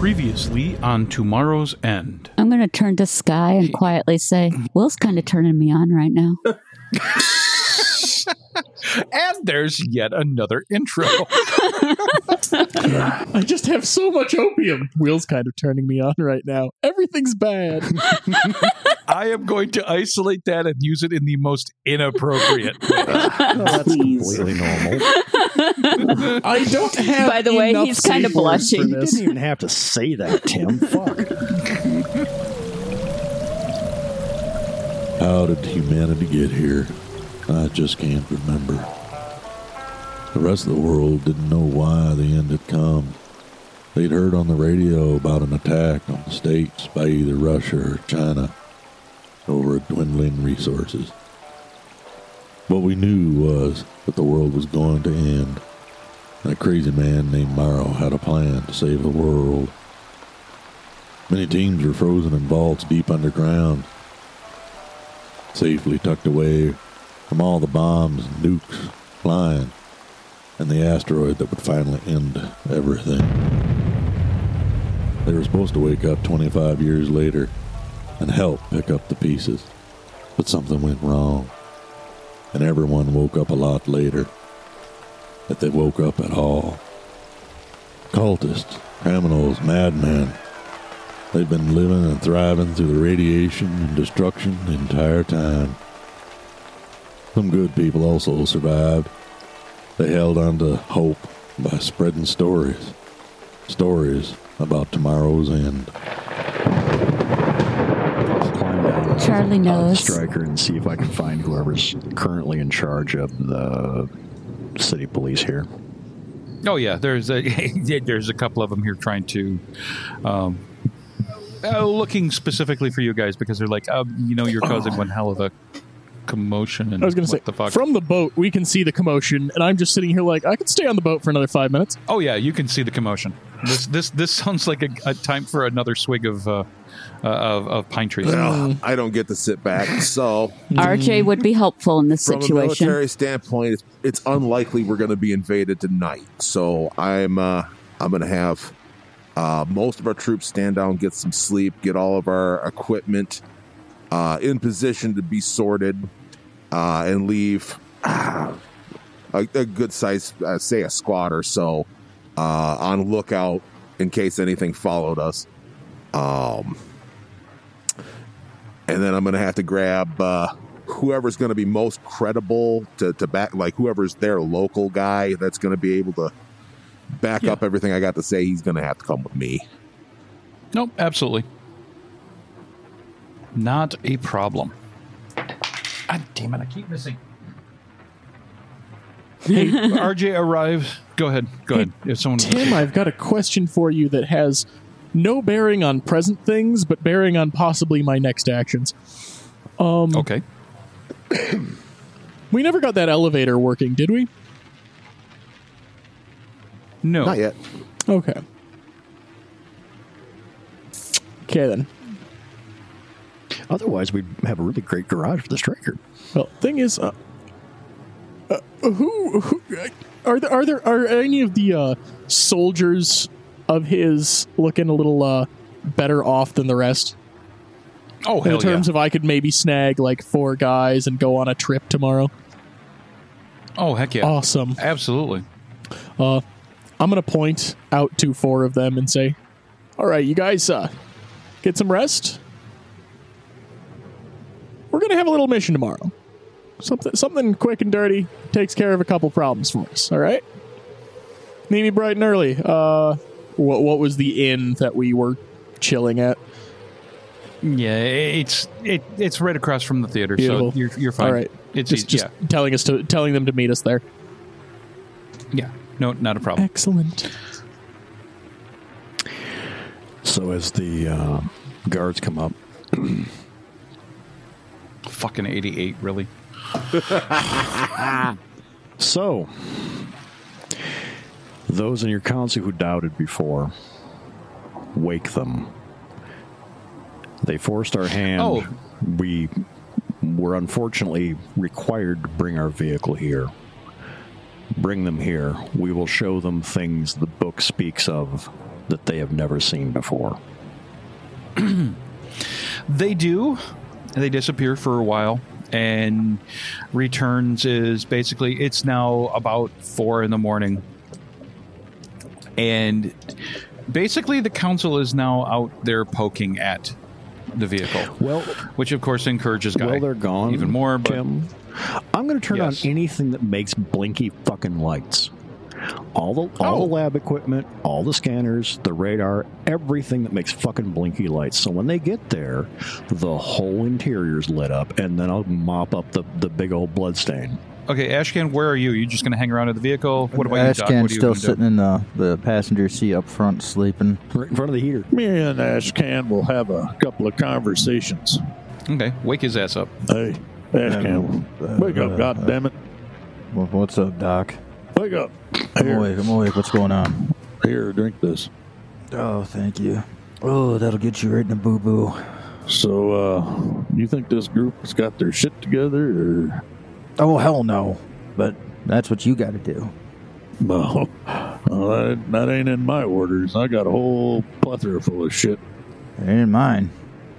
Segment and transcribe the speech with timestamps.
[0.00, 2.30] Previously on Tomorrow's End.
[2.38, 5.92] I'm going to turn to Sky and quietly say, Will's kind of turning me on
[5.92, 6.36] right now.
[9.12, 11.06] And there's yet another intro.
[12.52, 14.88] I just have so much opium.
[14.98, 16.70] Will's kind of turning me on right now.
[16.82, 17.84] Everything's bad.
[19.08, 23.04] I am going to isolate that and use it in the most inappropriate way.
[23.08, 25.00] Oh, that's completely normal.
[25.62, 27.30] I don't have.
[27.30, 28.88] By the way, he's kinda safe words for blushing.
[28.88, 29.10] You this.
[29.12, 30.78] didn't even have to say that, Tim.
[30.78, 31.18] Fuck.
[35.20, 36.86] How did humanity get here?
[37.48, 38.74] I just can't remember.
[40.32, 43.14] The rest of the world didn't know why the end had come.
[43.94, 48.00] They'd heard on the radio about an attack on the states by either Russia or
[48.06, 48.54] China
[49.48, 51.10] over dwindling resources.
[52.70, 55.60] What we knew was that the world was going to end,
[56.44, 59.68] and a crazy man named Morrow had a plan to save the world.
[61.28, 63.82] Many teams were frozen in vaults deep underground,
[65.52, 66.76] safely tucked away
[67.26, 69.72] from all the bombs and nukes flying,
[70.60, 72.40] and the asteroid that would finally end
[72.70, 73.18] everything.
[75.24, 77.48] They were supposed to wake up 25 years later
[78.20, 79.66] and help pick up the pieces,
[80.36, 81.50] but something went wrong,
[82.52, 84.26] and everyone woke up a lot later.
[85.48, 86.78] If they woke up at all.
[88.12, 90.32] Cultists, criminals, madmen,
[91.32, 95.76] They've been living and thriving through the radiation and destruction the entire time.
[97.34, 99.08] Some good people also survived.
[99.96, 101.18] They held on to hope
[101.56, 102.92] by spreading stories.
[103.68, 105.86] Stories about tomorrow's end.
[108.70, 110.00] I'll climb down Charlie on knows.
[110.00, 114.08] Striker and see if I can find whoever's currently in charge of the
[114.78, 115.66] city police here.
[116.66, 117.42] Oh yeah, there's a
[118.04, 119.58] there's a couple of them here trying to,
[120.24, 120.58] um,
[121.64, 125.08] uh, looking specifically for you guys because they're like, um, you know, you're causing one
[125.08, 125.50] hell of a
[126.26, 126.92] commotion.
[126.92, 127.72] And I was going to say, the fuck?
[127.72, 130.54] from the boat, we can see the commotion, and I'm just sitting here like, I
[130.56, 131.96] could stay on the boat for another five minutes.
[132.08, 133.34] oh yeah, you can see the commotion.
[133.64, 136.64] This this this sounds like a, a time for another swig of uh,
[137.22, 138.26] uh, of, of pine trees.
[138.26, 139.88] Well, I don't get to sit back.
[140.02, 142.86] So, RJ would be helpful in this from a situation.
[142.86, 146.26] military standpoint, it's, it's unlikely we're going to be invaded tonight.
[146.38, 147.64] So, I'm uh,
[148.00, 148.72] I'm going to have
[149.36, 153.42] uh, most of our troops stand down, get some sleep, get all of our equipment
[154.10, 156.08] uh, in position to be sorted,
[156.72, 158.54] uh, and leave ah,
[159.32, 161.86] a, a good size, uh, say a squad or so,
[162.40, 163.60] uh, on lookout
[163.98, 165.46] in case anything followed us.
[166.14, 166.76] Um,
[168.88, 170.48] and then I'm going to have to grab uh,
[170.86, 175.58] whoever's going to be most credible to, to back, like whoever's their local guy that's
[175.58, 176.32] going to be able to
[177.20, 177.52] back Yeah.
[177.52, 178.44] up everything I got to say.
[178.44, 179.60] He's going to have to come with me.
[180.74, 181.44] Nope, absolutely.
[183.54, 184.72] Not a problem.
[185.36, 187.16] God damn it, I keep missing.
[189.42, 190.98] Hey, RJ arrives.
[191.16, 191.46] Go ahead.
[191.66, 191.92] Go ahead.
[192.04, 194.66] If someone Tim, I've got a question for you that has
[195.14, 198.94] no bearing on present things, but bearing on possibly my next actions.
[199.78, 200.42] Um, Okay.
[202.52, 204.26] We never got that elevator working, did we?
[207.02, 207.24] No.
[207.24, 207.54] Not yet.
[208.08, 208.34] Okay.
[211.44, 211.86] Okay then.
[213.68, 215.96] Otherwise, we'd have a really great garage for the striker.
[216.34, 217.12] Well, thing is, uh, uh,
[218.82, 219.62] who, who
[220.24, 220.52] are there?
[220.52, 221.94] Are there are any of the uh,
[222.26, 223.28] soldiers
[223.68, 225.46] of his looking a little uh,
[225.84, 227.16] better off than the rest?
[228.26, 228.92] Oh, In terms yeah.
[228.92, 232.30] of, I could maybe snag like four guys and go on a trip tomorrow.
[233.78, 234.26] Oh, heck yeah.
[234.26, 234.74] Awesome.
[234.78, 235.42] Absolutely.
[236.18, 236.42] I'm
[236.98, 239.36] gonna point out to four of them and say,
[239.98, 240.90] "All right, you guys, uh,
[241.62, 242.40] get some rest.
[244.90, 246.12] We're gonna have a little mission tomorrow.
[246.80, 250.10] Something, something quick and dirty takes care of a couple problems for us.
[250.12, 250.42] All right.
[251.70, 252.56] Meet me bright and early.
[252.62, 253.14] Uh,
[253.56, 255.36] what what was the inn that we were
[255.78, 256.36] chilling at?
[257.62, 260.72] Yeah, it's it it's right across from the theater, Beautiful.
[260.72, 261.26] so you're you're fine.
[261.26, 261.50] All right.
[261.74, 262.18] It's Just, easy.
[262.18, 264.02] just telling us to telling them to meet us there.
[265.52, 265.66] yeah.
[265.66, 265.70] Yeah.
[266.00, 266.64] No, not a problem.
[266.64, 267.30] Excellent.
[270.22, 271.40] So as the uh,
[271.88, 272.52] guards come up,
[275.08, 276.26] Fucking 88, really.
[278.98, 279.48] so
[281.68, 283.72] those in your council who doubted before,
[284.94, 285.72] wake them.
[287.44, 288.42] They forced our hand.
[288.42, 288.66] Oh.
[289.16, 289.48] We
[290.22, 293.48] were unfortunately required to bring our vehicle here.
[294.76, 295.56] Bring them here.
[295.74, 298.50] We will show them things the book speaks of
[298.88, 300.38] that they have never seen before.
[302.88, 303.58] They do.
[304.14, 305.40] And they disappear for a while,
[305.72, 306.38] and
[306.92, 310.82] returns is basically it's now about four in the morning,
[312.58, 313.12] and
[313.90, 316.94] basically the council is now out there poking at
[317.54, 318.42] the vehicle, Well,
[318.76, 320.98] which of course encourages Guy well, they're gone even more.
[320.98, 322.84] But I'm going to turn Yes.
[322.84, 325.30] on anything that makes blinky fucking lights.
[326.14, 326.86] All the all Oh.
[326.86, 331.58] the lab equipment, all the scanners, the radar, everything that makes fucking blinky lights.
[331.58, 332.66] So when they get there,
[333.08, 337.16] the whole interior's lit up, and then I'll mop up the, the big old blood
[337.16, 337.58] stain.
[337.88, 338.92] okay, Ashcan, where are you?
[338.92, 340.28] You just going to hang around at the vehicle?
[340.28, 340.88] What about you, Doc?
[340.90, 341.46] Ashcan's What are still gonna do?
[341.46, 344.16] sitting in the, the passenger seat up front sleeping.
[344.34, 345.04] Right in front of the heater.
[345.10, 348.38] Me and Ashcan will have a couple of conversations.
[348.88, 349.88] Okay, wake his ass up.
[350.08, 350.34] Hey,
[350.72, 352.72] Ashcan, uh, wake up, uh, God damn it.
[353.56, 354.54] Uh, what's up, Doc?
[355.00, 355.30] Wake up.
[355.76, 356.18] I'm Here, awake.
[356.18, 356.54] I'm awake.
[356.54, 357.34] What's going on?
[357.64, 358.50] here, drink this.
[359.12, 360.02] Oh, thank you.
[360.42, 362.12] Oh, that'll get you right in the boo boo.
[362.66, 366.62] So, uh, you think this group has got their shit together, or
[367.18, 367.98] Oh, hell no.
[368.36, 368.54] But
[368.84, 369.88] that's what you got to do.
[370.60, 371.08] well,
[371.66, 373.56] well that, that ain't in my orders.
[373.56, 375.58] I got a whole plethora full of shit.
[376.18, 376.90] It ain't mine.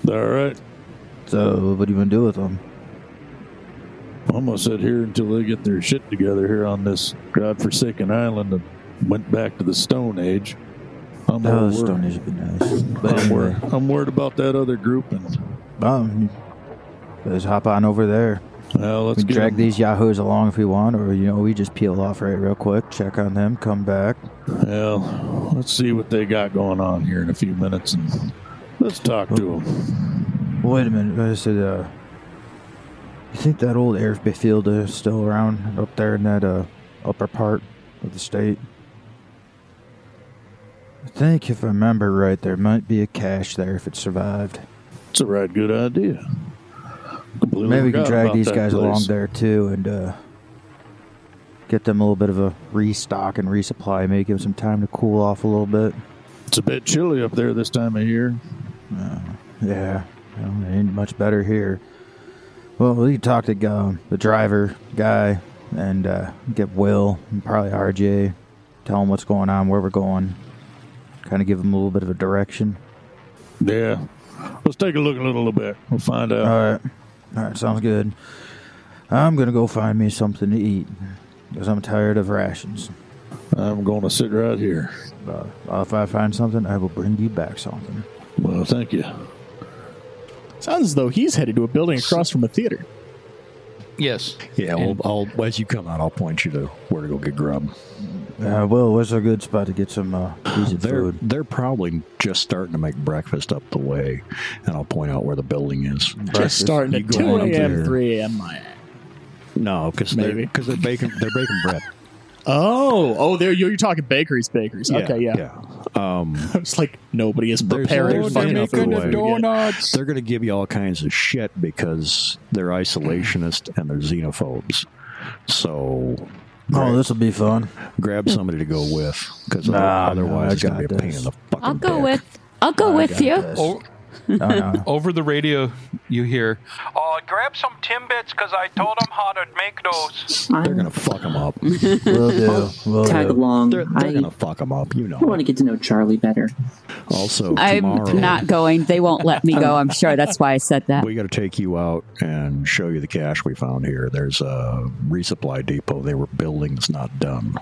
[0.09, 0.59] All right,
[1.27, 2.57] So, what are you going to do with them?
[4.33, 8.51] I'm gonna sit here until they get their shit together here on this godforsaken island
[8.51, 8.61] that
[9.07, 10.55] went back to the Stone Age.
[11.27, 13.23] I'm Oh, the worried- Stone Age would be nice.
[13.23, 15.37] I'm, worried, I'm worried about that other group, and
[15.83, 16.29] um,
[17.25, 18.41] let's hop on over there.
[18.75, 21.53] well, let's We drag 'em- these yahoos along if we want, or, you know, we
[21.53, 24.15] just peel off right real quick, check on them, come back.
[24.47, 28.31] Well, let's see what they got going on here in a few minutes, and
[28.79, 30.61] let's talk to them.
[30.63, 31.19] Wait a minute.
[31.19, 31.83] I said, uh,
[33.33, 36.65] you think that old airfield is still around up there in that uh,
[37.05, 37.61] upper part
[38.03, 38.59] of the state?
[41.03, 44.59] I think, if I remember right, there might be a cache there if it survived.
[45.09, 46.23] It's a right good idea.
[47.39, 48.83] Completely Maybe we can drag these guys place.
[48.83, 50.13] along there too and uh,
[51.69, 54.07] get them a little bit of a restock and resupply.
[54.07, 55.95] Maybe give them some time to cool off a little bit.
[56.47, 58.35] It's a bit chilly up there this time of year.
[59.61, 60.03] Yeah,
[60.37, 61.79] well, it ain't much better here.
[62.81, 65.39] Well, we talk to uh, the driver guy
[65.69, 68.33] and uh, get Will and probably RJ.
[68.85, 70.33] Tell him what's going on, where we're going.
[71.21, 72.77] Kind of give him a little bit of a direction.
[73.63, 73.99] Yeah,
[74.65, 75.77] let's take a look a little bit.
[75.91, 76.39] We'll find out.
[76.39, 76.81] All right,
[77.37, 78.13] all right, sounds good.
[79.11, 80.87] I'm gonna go find me something to eat
[81.51, 82.89] because I'm tired of rations.
[83.55, 84.89] I'm going to sit right here.
[85.27, 85.45] Uh,
[85.81, 88.03] if I find something, I will bring you back something.
[88.39, 89.03] Well, thank you.
[90.61, 92.85] Sounds as though he's headed to a building across from a theater.
[93.97, 94.37] Yes.
[94.55, 97.35] Yeah, well, I'll, as you come out, I'll point you to where to go get
[97.35, 97.69] grub.
[98.41, 101.19] Uh, Will, where's a good spot to get some uh, decent They're food?
[101.21, 104.23] they're probably just starting to make breakfast up the way,
[104.65, 106.15] and I'll point out where the building is.
[106.33, 108.37] Just starting You at go 2 a.m., 3 a.m.
[108.37, 108.61] my.
[109.55, 110.45] No, because they're Maybe.
[110.45, 111.81] because they're baking they're baking bread.
[112.45, 114.91] Oh, oh, there you're, you're talking bakeries, bakeries.
[114.91, 115.35] okay, yeah.
[115.37, 115.61] yeah.
[115.95, 119.11] Um, It's like nobody is There's prepared always fucking enough food.
[119.11, 119.91] donuts.
[119.91, 124.85] they're going to give you all kinds of shit because they're isolationist and they're xenophobes.
[125.47, 126.15] So
[126.73, 127.67] Oh, this will be fun.
[127.99, 130.97] grab somebody to go with because Nah, otherwise no, I it's going to be a
[130.99, 131.17] pain this.
[131.19, 132.03] in the fucking I'll go dick.
[132.03, 132.39] with.
[132.61, 133.41] I'll go with you.
[133.41, 133.59] this.
[133.59, 133.81] O-
[134.29, 134.83] Oh, no.
[134.87, 135.71] over the radio,
[136.07, 136.59] you hear,
[136.95, 140.91] "Oh, grab some Timbits because I told them how to make those." They're going to
[140.91, 141.61] fuck them up.
[141.61, 142.69] Will do.
[142.85, 143.33] Will tag do.
[143.33, 143.69] along.
[143.71, 144.93] They're, they're I, going to fuck them up.
[144.95, 145.17] You know.
[145.21, 146.49] I want to get to know Charlie better.
[147.09, 148.83] Also, I'm tomorrow, not going.
[148.83, 149.75] They won't let me go.
[149.75, 150.15] I'm sure.
[150.15, 151.05] That's why I said that.
[151.05, 154.09] We got to take you out and show you the cache we found here.
[154.11, 157.57] There's a resupply depot they were building that's not done.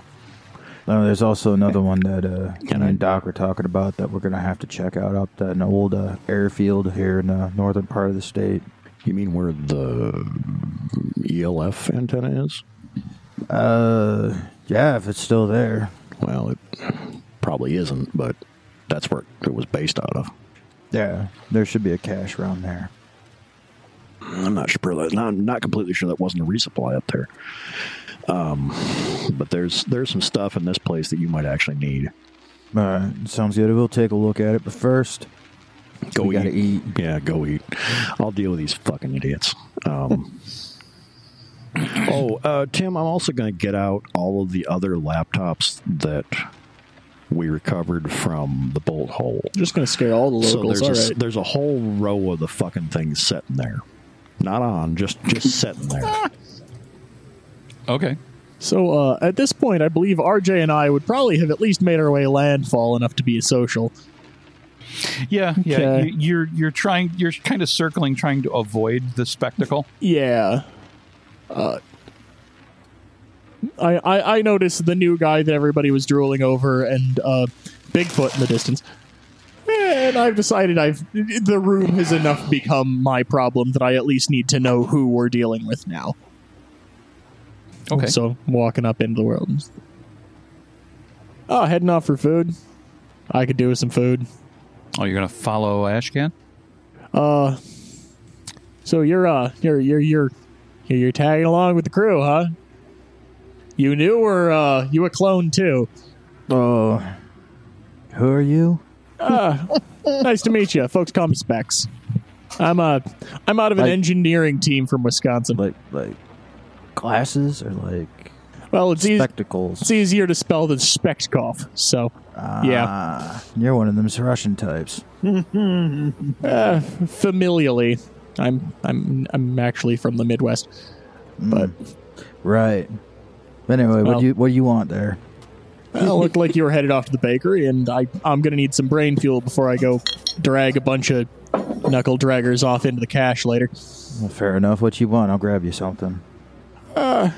[0.88, 3.96] Oh, there's also another one that uh, Can me I- and Doc were talking about
[3.98, 7.20] that we're going to have to check out up at an old uh, airfield here
[7.20, 8.62] in the northern part of the state.
[9.04, 10.26] You mean where the
[11.30, 12.62] ELF antenna is?
[13.48, 15.90] Uh, yeah, if it's still there.
[16.20, 16.58] Well, it
[17.40, 18.36] probably isn't, but
[18.88, 20.30] that's where it was based out of.
[20.90, 22.90] Yeah, there should be a cache around there.
[24.20, 25.16] I'm not sure that.
[25.16, 27.28] I'm not completely sure that wasn't a resupply up there.
[28.28, 28.72] Um,
[29.32, 32.12] but there's there's some stuff in this place that you might actually need.
[32.76, 33.74] All right, sounds good.
[33.74, 35.26] We'll take a look at it, but first,
[36.14, 36.82] Go we gotta eat.
[36.98, 37.62] Yeah, go eat.
[38.18, 39.54] I'll deal with these fucking idiots.
[39.86, 40.40] Um,
[42.10, 46.24] oh, uh, Tim, I'm also going to get out all of the other laptops that
[47.30, 49.40] we recovered from the bolt hole.
[49.56, 50.80] Just going to scare all the So locals.
[50.80, 51.18] there's all a, right.
[51.18, 53.80] there's a whole row of the fucking things sitting there,
[54.40, 56.30] not on, just just sitting there.
[57.88, 58.16] Okay.
[58.58, 61.80] So uh, at this point, I believe RJ and I would probably have at least
[61.80, 63.90] made our way landfall enough to be social.
[65.28, 65.76] Yeah, yeah.
[65.76, 66.08] Okay.
[66.08, 67.12] You, you're you're trying.
[67.16, 69.86] You're kind of circling, trying to avoid the spectacle.
[70.00, 70.62] Yeah.
[71.48, 71.78] Uh,
[73.78, 77.46] I, I I noticed the new guy that everybody was drooling over and uh,
[77.92, 78.82] Bigfoot in the distance.
[79.68, 84.28] And I've decided I've the room has enough become my problem that I at least
[84.28, 86.14] need to know who we're dealing with now.
[87.92, 88.06] Okay.
[88.06, 89.70] So I'm walking up into the world.
[91.48, 92.54] Oh, heading off for food.
[93.30, 94.26] I could do with some food.
[94.98, 96.32] Oh, you're gonna follow Ashcan?
[97.14, 97.56] Uh,
[98.84, 100.30] so you're uh you're you're you're
[100.86, 102.46] you're tagging along with the crew, huh?
[103.76, 105.88] You knew, or uh, you a clone too?
[106.50, 107.02] Oh,
[108.14, 108.80] who are you?
[110.06, 111.12] Nice to meet you, folks.
[111.12, 111.86] Call me Specs.
[112.58, 113.00] I'm uh
[113.46, 115.56] I'm out of an Like- engineering team from Wisconsin.
[115.58, 116.16] Like like
[116.94, 118.32] glasses or like
[118.70, 119.18] well, it's easy.
[119.18, 119.80] spectacles?
[119.82, 121.68] It's easier to spell than Speckskov.
[121.74, 125.04] So, yeah, Ah, you're one of them Russian types.
[125.22, 125.32] uh,
[127.06, 128.00] familially,
[128.38, 130.68] I'm I'm I'm actually from the Midwest.
[131.38, 131.70] But
[132.42, 132.88] Right.
[133.66, 135.18] But anyway, what do you what do you want there?
[135.92, 138.56] well, it looked like you were headed off to the bakery, and I I'm gonna
[138.56, 140.00] need some brain fuel before I go
[140.40, 141.28] drag a bunch of
[141.88, 143.68] knuckle draggers off into the cache later.
[144.20, 144.80] Well, fair enough.
[144.80, 145.30] What you want?
[145.30, 146.20] I'll grab you something.
[146.96, 147.30] Uh,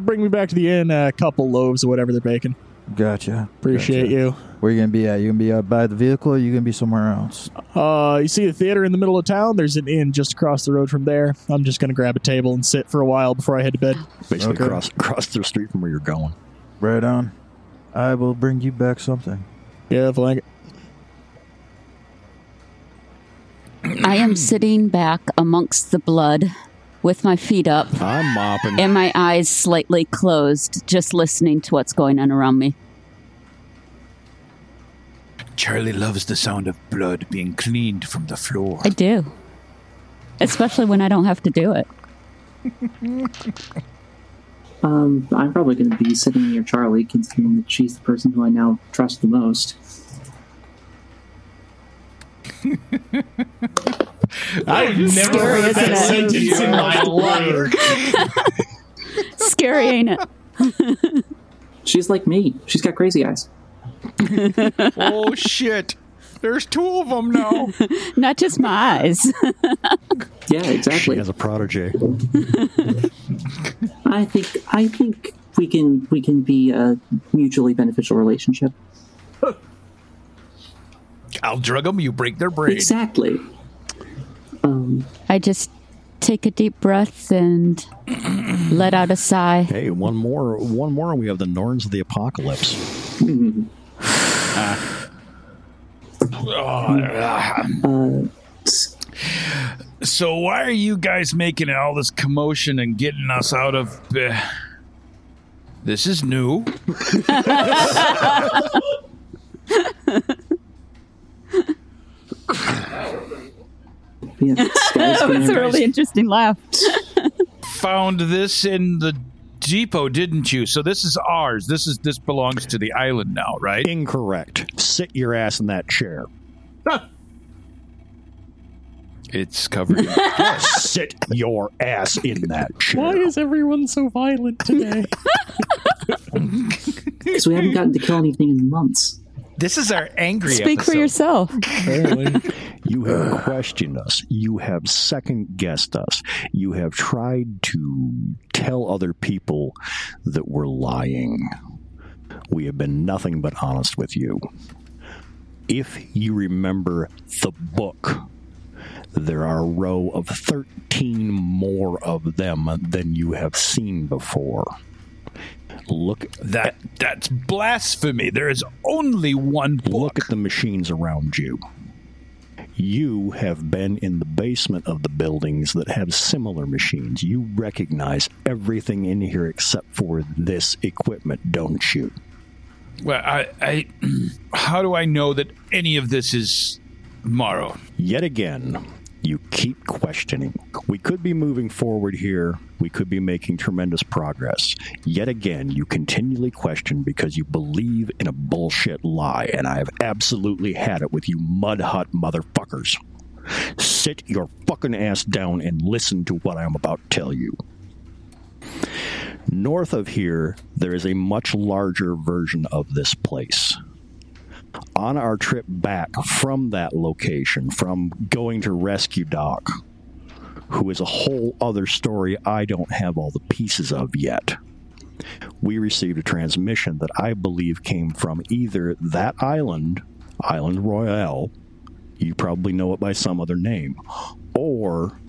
[0.00, 2.54] bring me back to the inn a couple loaves or whatever they're baking.
[2.96, 3.48] Gotcha.
[3.60, 4.12] Appreciate Gotcha.
[4.14, 4.30] you.
[4.60, 5.20] Where you gonna be at?
[5.20, 7.48] You gonna be out by the vehicle, or you gonna be somewhere else?
[7.74, 9.56] Uh, you see the theater in the middle of town?
[9.56, 11.34] There's an inn just across the road from there.
[11.48, 13.78] I'm just gonna grab a table and sit for a while before I head to
[13.78, 13.96] bed.
[14.28, 14.64] Basically, Okay.
[14.64, 16.32] across across the street from where you're going.
[16.80, 17.32] Right on.
[17.94, 19.42] I will bring you back something.
[19.88, 20.44] Yeah, if like it.
[24.04, 26.52] I am sitting back amongst the blood
[27.02, 28.78] with my feet up I'm mopping.
[28.80, 32.74] and my eyes slightly closed, just listening to what's going on around me.
[35.56, 38.80] Charlie loves the sound of blood being cleaned from the floor.
[38.84, 39.24] I do.
[40.40, 41.86] Especially when I don't have to do it.
[44.82, 48.44] Um, I'm probably going to be sitting near Charlie, considering that she's the person who
[48.44, 49.76] I now trust the most.
[54.72, 55.96] I've never heard isn't that it?
[55.98, 57.74] sentence in my life.
[59.36, 61.24] Scary, ain't it?
[61.84, 62.54] She's like me.
[62.66, 63.48] She's got crazy eyes.
[64.96, 65.96] oh shit!
[66.40, 67.68] There's two of them now.
[68.16, 69.32] Not just my eyes.
[70.48, 70.70] Yeah, exactly.
[70.70, 71.16] She exactly.
[71.18, 71.92] has a protege.
[74.06, 76.98] I think I think we can we can be a
[77.32, 78.72] mutually beneficial relationship.
[81.42, 81.98] I'll drug them.
[82.00, 82.72] You break their brain.
[82.76, 83.38] Exactly.
[84.62, 85.70] Um, I just
[86.20, 87.84] take a deep breath and
[88.70, 89.62] let out a sigh.
[89.62, 93.20] Hey, one more, one more, and we have the Norns of the Apocalypse.
[94.54, 95.08] uh,
[100.02, 104.00] So why are you guys making all this commotion and getting us out of?
[104.16, 104.40] Uh,
[105.84, 106.64] this is new.
[114.42, 114.54] yeah,
[114.94, 116.58] That was a really interesting laugh.
[117.80, 119.16] Found this in the
[119.60, 120.66] depot, didn't you?
[120.66, 121.66] So this is ours.
[121.66, 123.86] This is this belongs to the island now, right?
[123.86, 124.80] Incorrect.
[124.80, 126.26] Sit your ass in that chair.
[129.34, 130.00] It's covered.
[130.00, 130.08] in-
[130.58, 133.00] Sit your ass in that chair.
[133.00, 135.06] Why is everyone so violent today?
[136.06, 139.20] because we haven't gotten to kill anything in months.
[139.56, 140.54] This is our angry.
[140.54, 141.52] Speak for yourself.
[142.84, 144.24] You have questioned us.
[144.28, 146.22] You have second guessed us.
[146.50, 148.12] You have tried to
[148.52, 149.74] tell other people
[150.24, 151.48] that we're lying.
[152.50, 154.40] We have been nothing but honest with you.
[155.68, 157.08] If you remember
[157.40, 158.16] the book,
[159.12, 164.66] there are a row of 13 more of them than you have seen before.
[165.88, 168.30] Look That that's blasphemy.
[168.30, 169.92] There is only one book.
[169.92, 171.58] Look at the machines around you.
[172.74, 177.22] You have been in the basement of the buildings that have similar machines.
[177.22, 182.10] You recognize everything in here except for this equipment, don't you?
[183.02, 183.86] Well, I, I,
[184.54, 186.80] how do I know that any of this is
[187.24, 187.78] Morrow?
[187.96, 188.84] Yet again,
[189.22, 190.54] you keep questioning.
[190.86, 192.58] We could be moving forward here.
[192.80, 194.74] We could be making tremendous progress.
[195.04, 199.90] Yet again, you continually question because you believe in a bullshit lie, and I have
[200.00, 202.96] absolutely had it with you mud hut motherfuckers.
[203.78, 207.56] Sit your fucking ass down and listen to what I'm about to tell you.
[209.50, 213.76] North of here, there is a much larger version of this place.
[214.96, 219.68] On our trip back from that location, from going to rescue Doc,
[220.68, 224.56] who is a whole other story I don't have all the pieces of yet,
[225.60, 230.02] we received a transmission that I believe came from either that island,
[230.40, 231.50] Island Royale,
[232.18, 233.96] you probably know it by some other name,
[234.54, 235.20] or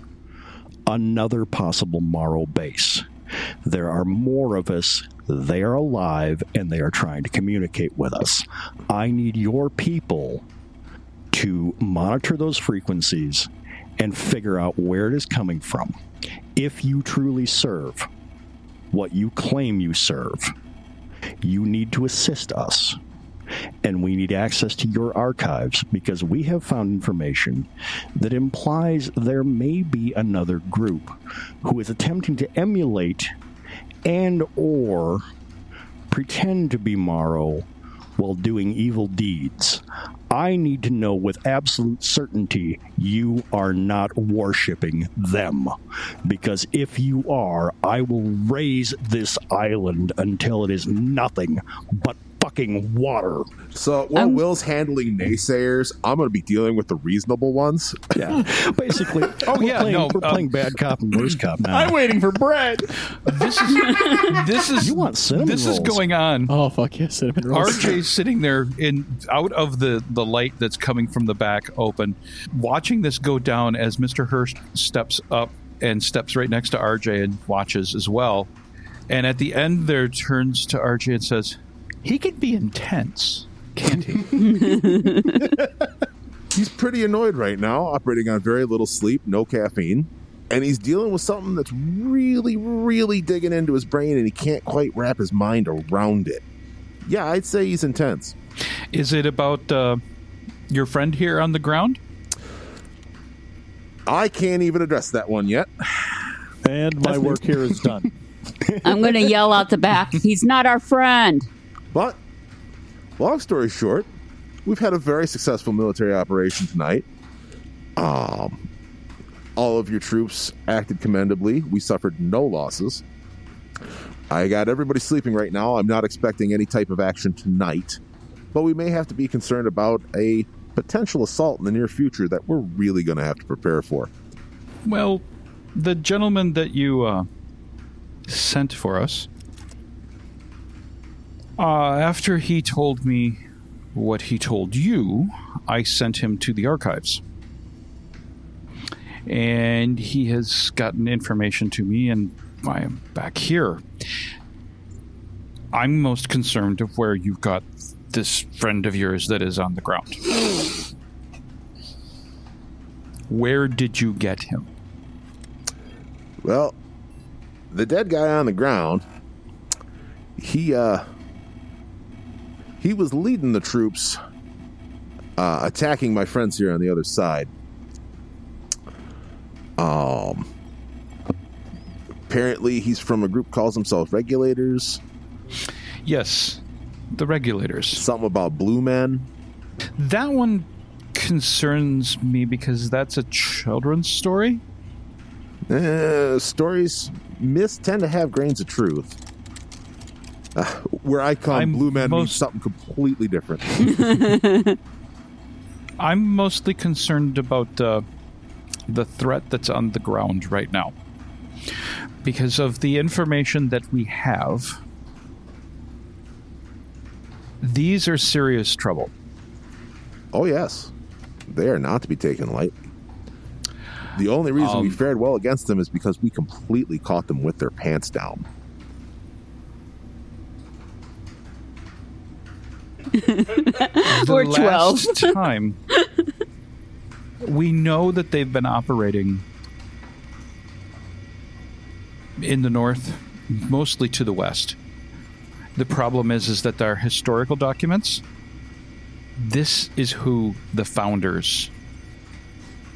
[0.86, 3.02] another possible Morrow base.
[3.64, 5.06] There are more of us.
[5.28, 8.44] They are alive and they are trying to communicate with us.
[8.90, 10.44] I need your people
[11.32, 13.48] to monitor those frequencies
[13.98, 15.94] and figure out where it is coming from.
[16.56, 18.06] If you truly serve
[18.90, 20.52] what you claim you serve,
[21.40, 22.96] you need to assist us.
[23.82, 27.68] And we need access to your archives because we have found information
[28.16, 31.10] that implies there may be another group
[31.62, 33.28] who is attempting to emulate
[34.04, 35.20] and or
[36.10, 37.62] pretend to be Morrow
[38.16, 39.82] while doing evil deeds.
[40.30, 45.68] I need to know with absolute certainty you are not worshipping them.
[46.26, 51.60] Because if you are, I will raze this island until it is nothing
[51.92, 52.16] but
[52.54, 53.42] fucking water.
[53.70, 57.94] So while Um, Will's handling naysayers, I'm going to be dealing with the reasonable ones.
[58.16, 58.42] Yeah.
[58.78, 61.76] Basically, Oh, we're yeah, playing, no, we're um, playing bad cop and worse cop now.
[61.76, 62.78] I'm waiting for bread.
[63.40, 63.74] This is
[64.46, 66.46] this is You want cinnamon this is going on.
[66.48, 67.76] Oh fuck yeah, cinnamon rolls.
[67.78, 72.14] RJ's sitting there in out of the the light that's coming from the back open,
[72.56, 74.28] watching this go down as Mr.
[74.28, 75.50] Hurst steps up
[75.82, 78.46] and steps right next to RJ and watches as well.
[79.10, 81.56] And at the end there turns to RJ and says,
[82.04, 84.14] "He can be intense, can't he?"
[86.54, 90.06] He's pretty annoyed right now, operating on very little sleep, no caffeine.
[90.50, 94.64] And he's dealing with something that's really, really digging into his brain, and he can't
[94.64, 96.44] quite wrap his mind around it.
[97.08, 98.36] Yeah, I'd say he's intense.
[98.92, 99.96] is it about uh,
[100.68, 101.98] your friend here on the ground?
[104.06, 105.68] I can't even address that one yet.
[106.68, 108.12] And my work here is done.
[108.84, 110.12] I'm going to yell out the back.
[110.12, 111.42] He's not our friend.
[111.94, 112.16] But,
[113.20, 114.04] long story short,
[114.66, 117.04] we've had a very successful military operation tonight.
[117.96, 118.68] Um,
[119.54, 121.62] all of your troops acted commendably.
[121.62, 123.04] We suffered no losses.
[124.28, 125.76] I got everybody sleeping right now.
[125.76, 128.00] I'm not expecting any type of action tonight,
[128.52, 132.26] but we may have to be concerned about a potential assault in the near future
[132.26, 134.08] that we're really going to have to prepare for.
[134.84, 135.22] Well,
[135.76, 137.24] the gentleman that you uh,
[138.26, 139.28] sent for us,
[141.58, 143.38] uh, after he told me
[143.94, 145.30] what he told you,
[145.68, 147.22] I sent him to the archives.
[149.26, 152.34] And he has gotten information to me, and
[152.66, 153.80] I am back here.
[155.72, 157.62] I'm most concerned of where you've got
[158.10, 160.14] this friend of yours that is on the ground.
[163.28, 164.66] Where did you get him?
[166.42, 166.74] Well,
[167.72, 169.02] the dead guy on the ground,
[170.36, 171.04] he uh
[172.84, 174.16] he was leading the troops
[175.36, 177.48] uh attacking my friends here on the other side.
[179.78, 180.46] Um
[182.26, 185.00] apparently he's from a group calls themselves regulators,
[186.04, 186.60] Yes,
[187.16, 187.86] the regulators.
[187.88, 189.24] something about blue men.
[189.98, 190.64] That one
[191.14, 194.60] concerns me because that's a children's story.
[195.70, 199.16] Uh, stories myths tend to have grains of truth.
[200.56, 200.64] Uh,
[201.02, 203.62] where I come, I'm blue men means something completely different.
[205.98, 208.02] I'm mostly concerned about uh,
[208.88, 210.92] the threat that's on the ground right now.
[212.24, 214.80] Because of the information that we have,
[217.62, 219.10] these are serious trouble.
[220.32, 220.90] Oh yes,
[221.48, 222.90] they are not to be taken lightly.
[224.18, 227.42] The only reason we Um, fared well against them is because we completely caught them
[227.42, 228.44] with their pants down.
[233.20, 235.76] The We're last time
[237.40, 239.42] we know that they've been operating
[242.42, 243.16] in the north,
[243.48, 244.76] mostly to the west.
[245.76, 248.22] The problem is is that our historical documents
[249.36, 251.70] this is who the founders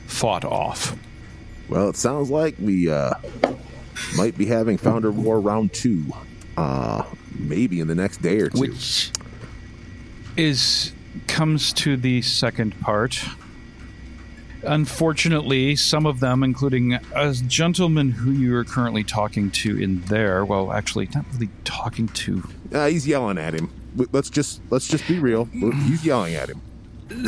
[0.06, 0.96] fought off.
[1.68, 3.14] Well, it sounds like we uh,
[4.16, 6.04] might be having Founder War Round Two,
[6.56, 7.02] uh,
[7.36, 8.60] maybe in the next day or two.
[8.60, 9.10] which
[10.38, 10.92] is
[11.26, 13.22] comes to the second part
[14.64, 20.44] Unfortunately, some of them, including a gentleman who you are currently talking to in there,
[20.44, 23.70] well, actually, not really talking to, Uh, he's yelling at him.
[24.12, 25.46] Let's just let's just be real.
[25.46, 26.60] He's yelling at him.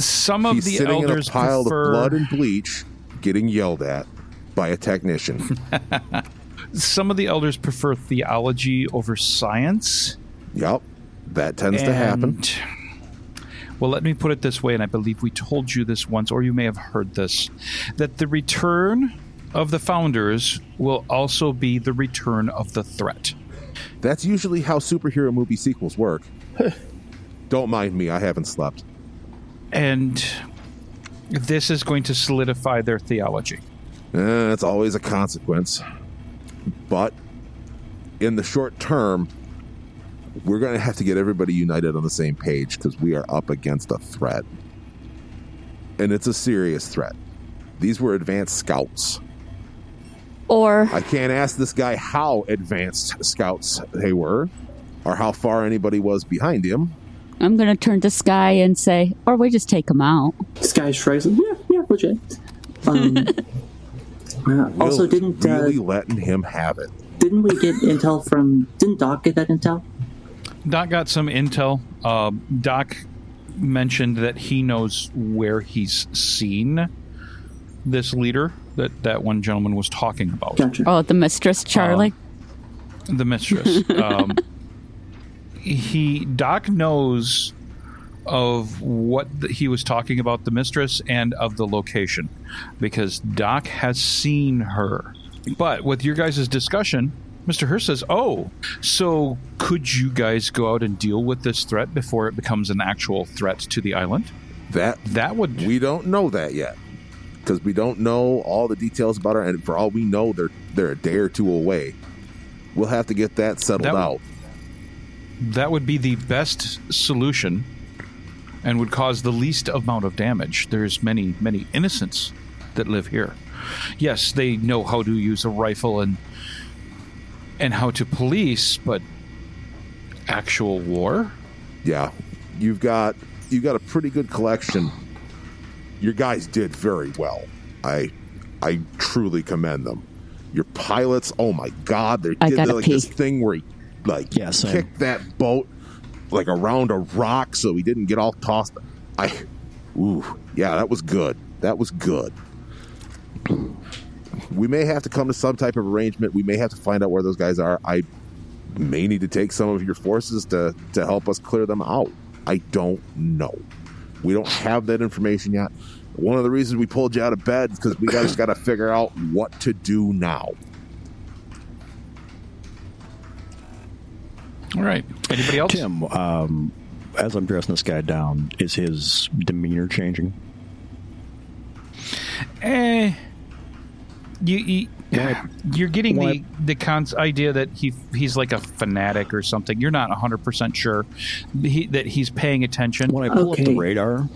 [0.01, 2.85] some of He's the sitting elders in a pile prefer, of blood and bleach,
[3.23, 4.07] getting yelled at
[4.55, 5.57] by a technician.
[6.73, 10.17] some of the elders prefer theology over science.
[10.53, 10.83] yep,
[11.29, 12.43] that tends to happen.
[13.81, 16.31] Well, let me put it this way, and I believe we told you this once,
[16.31, 17.49] or you may have heard this
[17.97, 19.19] that the return
[19.55, 23.35] of the founders will also be the return of the threat.
[24.01, 26.23] That's usually how superhero movie sequels work.
[27.49, 28.85] Don't mind me, I haven't slept.
[29.73, 30.25] And
[31.31, 33.59] this is going to solidify their theology.
[34.15, 35.83] Eh, it's always a consequence.
[36.89, 37.15] But
[38.21, 39.29] in the short term,
[40.45, 43.25] we're going to have to get everybody united on the same page because we are
[43.29, 44.43] up against a threat.
[45.99, 47.15] And it's a serious threat.
[47.79, 49.21] These were advanced scouts.
[50.49, 54.49] Or I can't ask this guy how advanced scouts they were
[55.05, 56.93] or how far anybody was behind him.
[57.41, 60.35] I'm going to turn to Sky and say, or we just take him out.
[60.61, 61.27] Sky shrugs.
[61.27, 62.19] Yeah, yeah, legit.
[62.87, 63.17] Um,
[64.47, 66.91] uh, also, didn't uh, really letting him have it.
[67.19, 68.69] didn't we get intel from?
[68.79, 69.83] Didn't Doc get that intel?
[70.69, 71.81] Doc got some intel.
[72.05, 72.97] Uh, Doc
[73.57, 76.89] mentioned that he knows where he's seen
[77.85, 80.57] this leader that that one gentleman was talking about.
[80.57, 80.85] Gotcha.
[80.87, 82.13] Oh, the mistress, Charlie.
[83.07, 83.89] the mistress.
[84.03, 84.37] um,
[85.59, 87.53] he Doc knows
[88.27, 92.29] of what the, he was talking about the mistress and of the location
[92.79, 95.15] because Doc has seen her.
[95.57, 97.13] But with your guys' discussion,
[97.47, 97.67] Mr.
[97.67, 98.51] Hurst says, "Oh,
[98.81, 102.81] so could you guys go out and deal with this threat before it becomes an
[102.81, 104.31] actual threat to the island?"
[104.71, 106.77] That That would We don't know that yet
[107.41, 110.51] because we don't know all the details about her, and for all we know, they're
[110.75, 111.95] they're a day or two away.
[112.77, 114.21] We'll have to get that settled That- out.
[115.41, 117.65] that would be the best solution
[118.63, 120.69] and would cause the least amount of damage.
[120.71, 122.33] There's many, many innocents
[122.75, 123.33] that live here.
[123.99, 126.19] Yes, they know how to use a rifle and
[127.61, 129.03] and how to police, but
[130.29, 131.31] actual war?
[131.85, 132.11] Yeah,
[132.59, 133.15] you've got
[133.51, 134.91] you've got a pretty good collection.
[136.01, 137.43] Your guys did very well.
[137.85, 138.11] I
[138.63, 140.07] I truly commend them.
[140.53, 142.93] Your pilots, oh my god, they I did gotta like pee.
[142.93, 143.65] this thing where he
[144.05, 144.73] like Yeah, same.
[144.73, 145.69] kicked that boat
[146.31, 148.73] like around a rock so he didn't get all tossed.
[149.19, 149.33] I
[149.97, 150.25] ooh,
[150.57, 151.37] yeah, that was good.
[151.61, 152.33] That was good.
[154.53, 156.35] We may have to come to some type of arrangement.
[156.35, 157.81] We may have to find out where those guys are.
[157.85, 158.03] I
[158.77, 162.11] may need to take some of your forces to to help us clear them out.
[162.47, 163.57] I don't know.
[164.23, 165.71] We don't have that information yet.
[166.17, 168.37] One of the reasons we pulled you out of bed is because we got, just
[168.37, 170.49] got to figure out what to do now.
[174.77, 175.05] All right.
[175.31, 175.73] Anybody else?
[175.73, 176.73] Tim, um,
[177.17, 180.33] as I'm dressing this guy down, is his demeanor changing?
[182.63, 183.13] Eh.
[184.43, 184.89] You, you
[185.75, 186.33] you're getting What?
[186.33, 189.81] the the cons idea that he he's like a fanatic or something.
[189.81, 191.05] You're not 100% sure
[191.63, 193.11] he, that he's paying attention.
[193.11, 194.29] When I pull up the radar,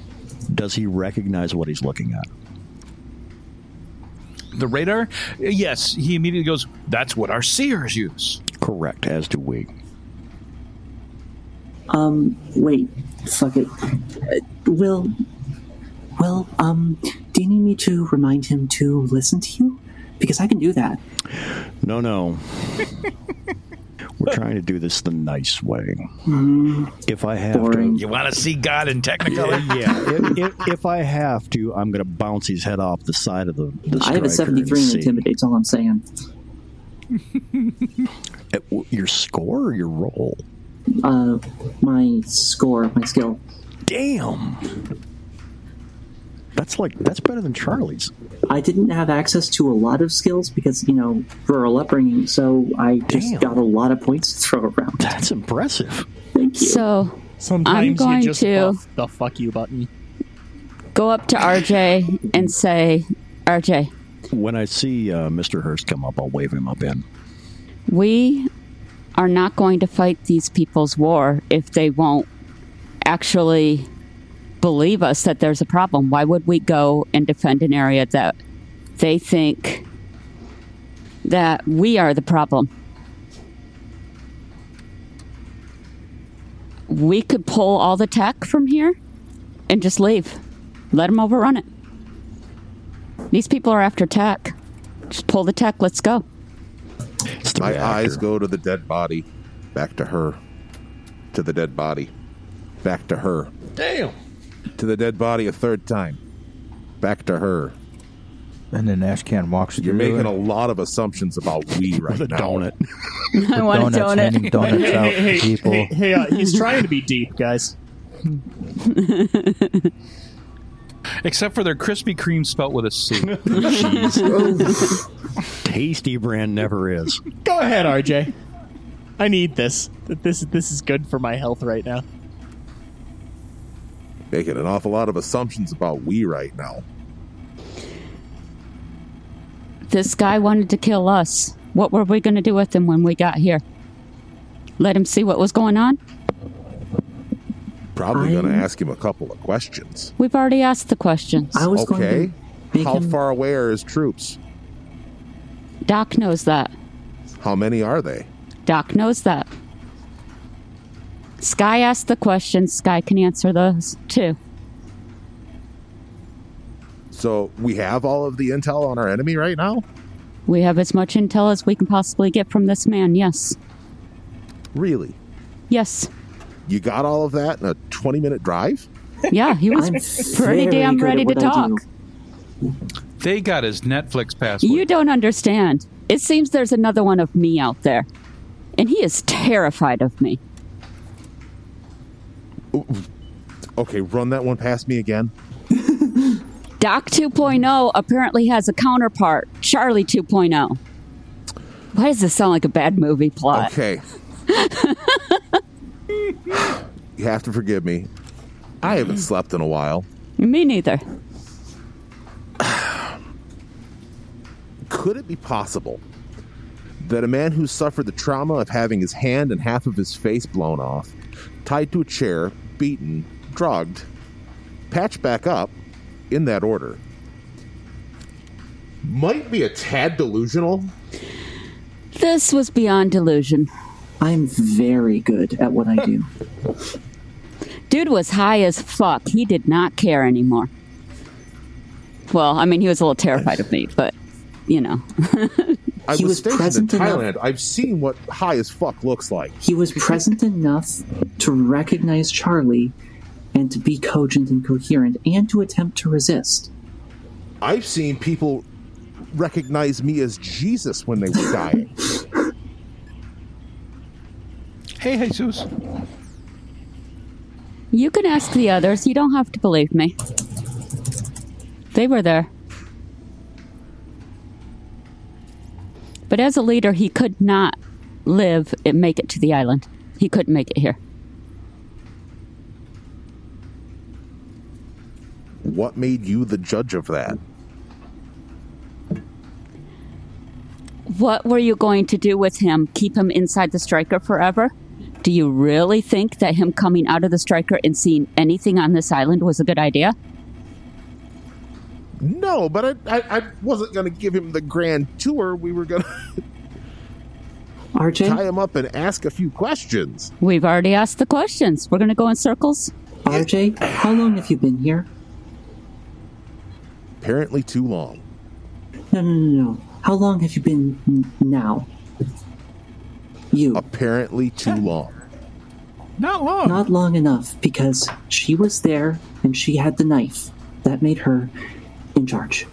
[0.54, 2.24] does he recognize what he's looking at?
[4.58, 5.08] The radar?
[5.38, 9.66] Yes, he immediately goes, "That's what our seers use." Correct, as do we.
[11.88, 12.88] Um, wait,
[13.26, 13.68] fuck it.
[13.82, 15.10] Uh, Will,
[16.20, 16.98] Will, um,
[17.32, 19.80] do you need me to remind him to listen to you?
[20.18, 20.98] Because I can do that.
[21.82, 22.38] No, no.
[24.18, 25.94] We're trying to do this the nice way.
[27.08, 27.96] If I have Boring.
[27.96, 29.66] You want to see God in Technicolor?
[29.68, 30.14] to, yeah.
[30.14, 33.48] If, if, if I have to, I'm going to bounce his head off the side
[33.48, 33.72] of the.
[33.86, 34.98] the I have a striker and 73 in see.
[34.98, 36.02] Intimidate, all I'm saying.
[38.54, 38.58] Uh,
[38.90, 40.38] Your score or your roll?
[41.02, 41.38] Uh,
[41.80, 43.38] my score, my skill.
[43.84, 44.56] Damn.
[46.54, 48.12] That's like that's better than Charlie's.
[48.48, 52.68] I didn't have access to a lot of skills because, you know, rural upbringing, so
[52.78, 54.98] I just got a lot of points to throw around.
[54.98, 56.06] That's impressive.
[56.32, 56.66] Thank you.
[56.68, 59.88] So Sometimes going you just to- buff the fuck you button.
[60.94, 63.04] go up to RJ and say,
[63.46, 63.90] RJ,
[64.32, 65.62] When I see uh, Mr.
[65.62, 67.02] Hurst come up, I'll wave him up in.
[67.90, 68.48] we
[69.16, 72.26] are not going to fight these people's war if they won't
[73.04, 73.86] actually
[74.64, 76.08] believe us that there's a problem.
[76.08, 78.34] Why would we go and defend an area that
[78.96, 79.86] they think
[81.26, 82.70] that we are the problem?
[86.88, 88.94] We could pull all the tech from here
[89.68, 90.38] and just leave.
[90.92, 91.66] Let them overrun it.
[93.32, 94.56] These people are after tech.
[95.10, 95.74] Just pull the tech.
[95.80, 96.24] Let's go.
[97.60, 97.84] My reactor.
[97.84, 99.26] eyes go to the dead body,
[99.74, 100.34] back to her,
[101.34, 102.08] to the dead body,
[102.82, 104.23] back to her, Damn.
[104.78, 106.18] To the dead body a third time,
[107.00, 107.72] back to her.
[108.72, 110.26] And then Ashcan walks You're through making it.
[110.26, 112.38] a lot of assumptions about we right with a now.
[112.38, 112.72] donut.
[113.52, 114.50] I want a donuts, handing donut.
[114.50, 115.72] donuts Hey, out hey, hey, to people.
[115.72, 117.76] hey, hey, uh, he's trying to be deep, guys.
[121.22, 123.20] Except for their Krispy Kreme spelt with a C.
[125.64, 127.20] Tasty brand never is.
[127.44, 128.32] Go ahead, RJ.
[129.18, 129.90] I need this.
[130.06, 132.02] This this is good for my health right now.
[134.34, 136.82] Making an awful lot of assumptions about we right now.
[139.90, 141.56] This guy wanted to kill us.
[141.74, 143.60] What were we going to do with him when we got here?
[144.80, 145.98] Let him see what was going on?
[147.94, 150.12] Probably going to ask him a couple of questions.
[150.18, 151.54] We've already asked the questions.
[151.54, 152.26] I was going Okay.
[152.72, 153.08] to make How him.
[153.08, 154.36] far away are his troops?
[155.86, 156.72] Doc knows that.
[157.38, 158.26] How many are they?
[158.64, 159.43] Doc knows that.
[161.44, 162.72] Sky asked the questions.
[162.72, 164.34] Sky can answer those too.
[167.10, 169.82] So we have all of the intel on our enemy right now?
[170.46, 173.14] We have as much intel as we can possibly get from this man.
[173.14, 173.56] Yes.
[174.74, 175.14] Really?
[175.68, 176.08] Yes.
[176.66, 178.88] You got all of that in a 20 minute drive?
[179.30, 181.70] Yeah, he was pretty damn ready to talk.
[183.18, 184.72] they got his Netflix password.
[184.72, 185.86] You don't understand.
[186.08, 188.06] It seems there's another one of me out there.
[188.78, 190.38] And he is terrified of me.
[193.76, 195.30] Okay, run that one past me again.
[196.78, 200.78] Doc 2.0 apparently has a counterpart, Charlie 2.0.
[201.94, 203.72] Why does this sound like a bad movie plot?
[203.72, 204.00] Okay.
[207.16, 208.06] you have to forgive me.
[208.82, 210.04] I haven't slept in a while.
[210.38, 211.00] Me neither.
[214.88, 216.00] Could it be possible
[217.08, 220.14] that a man who suffered the trauma of having his hand and half of his
[220.14, 221.12] face blown off,
[221.64, 222.52] tied to a chair,
[222.84, 224.02] beaten, drugged,
[224.90, 225.70] patched back up,
[226.30, 226.98] in that order,
[229.02, 230.84] might be a tad delusional?
[232.12, 233.70] This was beyond delusion.
[234.20, 236.24] I'm very good at what I do.
[237.88, 239.28] Dude was high as fuck.
[239.28, 240.68] He did not care anymore.
[242.34, 244.14] Well, I mean, he was a little terrified of me, but,
[244.66, 245.02] you know.
[246.06, 247.36] I He was, was stationed in present enough- Thailand.
[247.40, 249.52] I've seen what high as fuck looks like.
[249.60, 251.02] He was present enough
[251.38, 252.92] to recognize Charlie
[253.54, 256.70] and to be cogent and coherent and to attempt to resist.
[257.62, 258.64] I've seen people
[259.34, 261.94] recognize me as Jesus when they were dying.
[265.00, 265.64] hey, Jesus.
[267.90, 269.06] You can ask the others.
[269.06, 270.16] You don't have to believe me.
[271.94, 272.48] They were there.
[276.34, 277.78] But as a leader, he could not
[278.24, 279.86] live and make it to the island.
[280.18, 280.98] He couldn't make it here.
[285.62, 287.38] what made you the judge of that?
[291.18, 292.88] What were you going to do with him?
[292.94, 294.72] Keep him inside the striker forever?
[295.22, 298.92] Do you really think that him coming out of the striker and seeing anything on
[298.92, 300.14] this island was a good idea?
[302.24, 305.54] No, but I, I, I wasn't going to give him the grand tour.
[305.54, 306.02] We were going
[307.94, 310.32] to tie him up and ask a few questions.
[310.40, 311.90] We've already asked the questions.
[311.90, 312.92] We're going to go in circles.
[313.24, 315.06] RJ, how long have you been here?
[317.20, 318.22] Apparently, too long.
[319.12, 319.80] No, no, no, no.
[320.02, 321.86] How long have you been n- now?
[323.52, 323.76] You.
[323.76, 325.12] Apparently, too long.
[326.18, 326.68] Not long.
[326.68, 330.50] Not long enough because she was there and she had the knife.
[330.84, 331.48] That made her
[332.16, 332.66] in charge.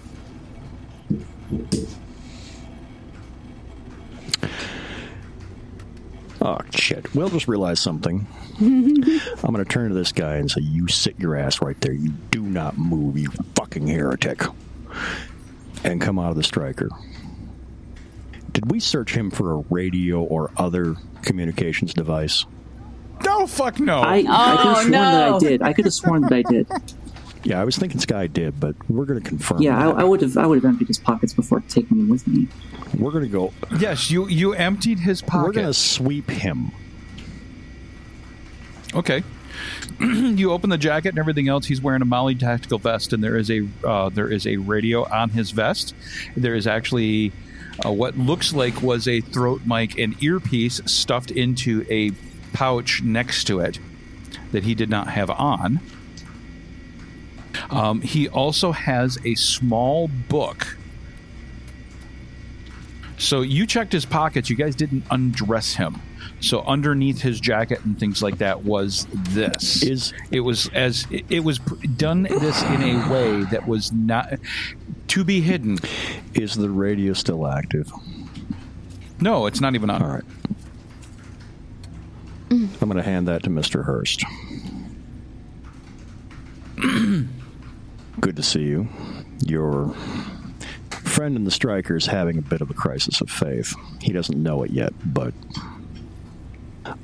[6.43, 7.13] Oh shit!
[7.13, 8.25] Will just realized something.
[8.59, 11.93] I'm going to turn to this guy and say, "You sit your ass right there.
[11.93, 14.41] You do not move, you fucking heretic."
[15.83, 16.89] And come out of the striker.
[18.51, 22.45] Did we search him for a radio or other communications device?
[23.23, 24.01] No, fuck no.
[24.01, 25.31] I, I could have Oh, sworn that.
[25.33, 25.61] I did.
[25.61, 26.67] I could have sworn that I did.
[27.43, 29.61] Yeah, I was thinking Sky did, but we're going to confirm.
[29.61, 30.01] Yeah, I, that.
[30.01, 30.37] I would have.
[30.37, 32.47] I would have emptied his pockets before taking him with me.
[32.97, 33.53] we're going to go.
[33.79, 35.47] yes, you you emptied his pockets.
[35.47, 36.71] We're going to sweep him.
[38.93, 39.23] Okay.
[39.99, 41.65] you open the jacket and everything else.
[41.65, 45.07] He's wearing a MOLLE tactical vest, and there is a uh, there is a radio
[45.09, 45.95] on his vest.
[46.35, 47.31] There is actually
[47.85, 52.11] uh, what looks like was a throat mic and earpiece stuffed into a
[52.53, 53.79] pouch next to it
[54.51, 55.79] that he did not have on.
[57.69, 60.77] Um, he also has a small book.
[63.17, 64.49] So you checked his pockets.
[64.49, 66.01] You guys didn't undress him.
[66.39, 69.83] So underneath his jacket and things like that was this.
[69.83, 74.33] Is- it was as it, it was done this in a way that was not
[75.09, 75.77] to be hidden.
[76.33, 77.91] Is the radio still active?
[79.19, 80.01] No, it's not even on.
[80.01, 80.23] All right.
[82.49, 83.85] I'm going to hand that to Mr.
[83.85, 84.23] Hurst.
[88.19, 88.87] Good to see you.
[89.45, 89.95] Your
[90.89, 93.75] friend in the striker is having a bit of a crisis of faith.
[94.01, 95.33] He doesn't know it yet, but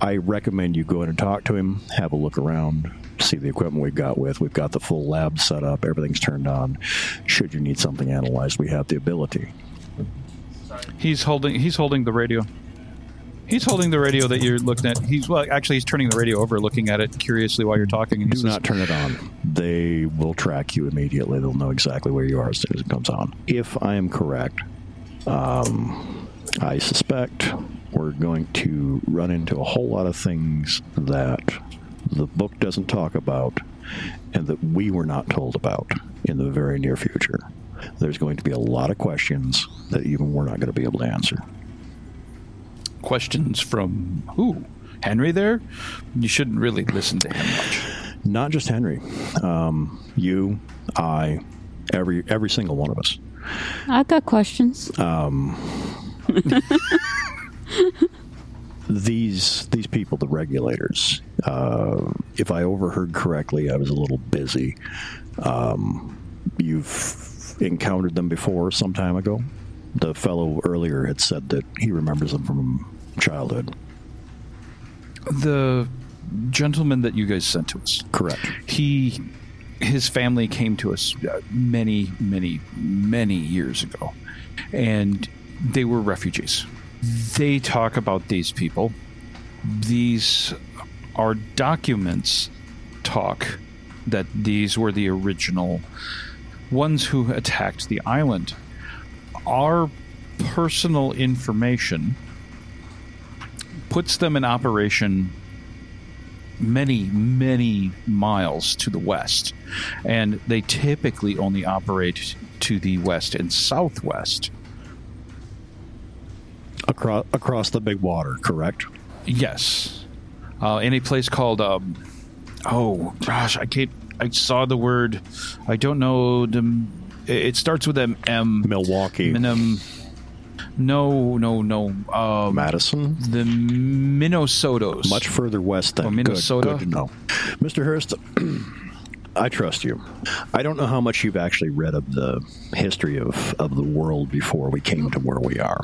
[0.02, 3.50] I recommend you go in and talk to him, have a look around, see the
[3.50, 4.40] equipment we've got with.
[4.40, 6.78] We've got the full lab set up, everything's turned on.
[7.26, 9.52] Should you need something analyzed, we have the ability.
[10.98, 11.60] He's holding.
[11.60, 12.44] He's holding the radio.
[13.48, 14.98] He's holding the radio that you're looking at.
[15.00, 18.22] He's well, actually, he's turning the radio over, looking at it curiously while you're talking.
[18.22, 19.32] And Do says, not turn it on.
[19.44, 21.40] They will track you immediately.
[21.40, 23.34] They'll know exactly where you are as soon as it comes on.
[23.48, 24.60] If I am correct,
[25.26, 26.28] um,
[26.60, 27.54] I suspect
[27.92, 31.54] we're going to run into a whole lot of things that
[32.12, 33.60] the book doesn't talk about
[34.34, 35.90] and that we were not told about
[36.26, 37.40] in the very near future.
[38.00, 40.84] There's going to be a lot of questions that even we're not going to be
[40.84, 41.38] able to answer.
[43.08, 44.66] Questions from who?
[45.02, 45.62] Henry there?
[46.14, 47.82] You shouldn't really listen to him much.
[48.26, 49.00] Not just Henry,
[49.42, 50.60] um, you,
[50.98, 51.40] I,
[51.94, 53.18] every every single one of us.
[53.88, 54.92] I've got questions.
[58.90, 61.22] these these people, the regulators.
[61.46, 64.76] Uh, if I overheard correctly, I was a little busy.
[65.42, 66.18] Um,
[66.58, 69.42] you've encountered them before some time ago.
[69.96, 73.76] The fellow earlier had said that he remembers them from childhood.
[75.26, 75.88] The
[76.50, 78.40] gentleman that you guys sent to us, Correct.
[78.66, 79.20] he,
[79.82, 84.14] his family came to us uh, many, many, many years ago,
[84.72, 85.28] and
[85.64, 86.66] they were refugees.
[87.38, 88.92] They talk about these people.
[89.64, 90.54] These
[91.16, 92.50] are documents
[93.04, 93.60] talk
[94.06, 95.82] that these were the original
[96.72, 98.54] ones who attacked the island.
[99.46, 99.90] Our
[100.40, 102.16] personal information
[103.98, 105.28] puts them in operation
[106.60, 109.56] many, many miles to the west.
[110.06, 114.52] And they typically only operate to the west and southwest.
[116.88, 118.38] Across across the big water.
[118.44, 118.86] Correct.
[119.26, 120.06] Yes.
[120.62, 121.96] Uh, in a place called, um,
[122.68, 125.22] oh gosh, I can't, I saw the word,
[125.68, 126.86] I don't know, the,
[127.26, 128.64] it starts with an M.
[128.68, 129.80] Milwaukee, Minim,
[130.78, 131.94] no, no, no.
[132.14, 133.16] Um, Madison.
[133.20, 135.10] the Minnesotos.
[135.10, 136.70] Much further west than Good- Minnesota?
[136.72, 137.10] Good, to know.
[137.62, 137.84] Mr.
[137.84, 138.14] Hurst,
[139.36, 140.02] I trust you.
[140.54, 142.42] I don't know how much you've actually read of the
[142.74, 145.82] history of, of the world before we came to where we are.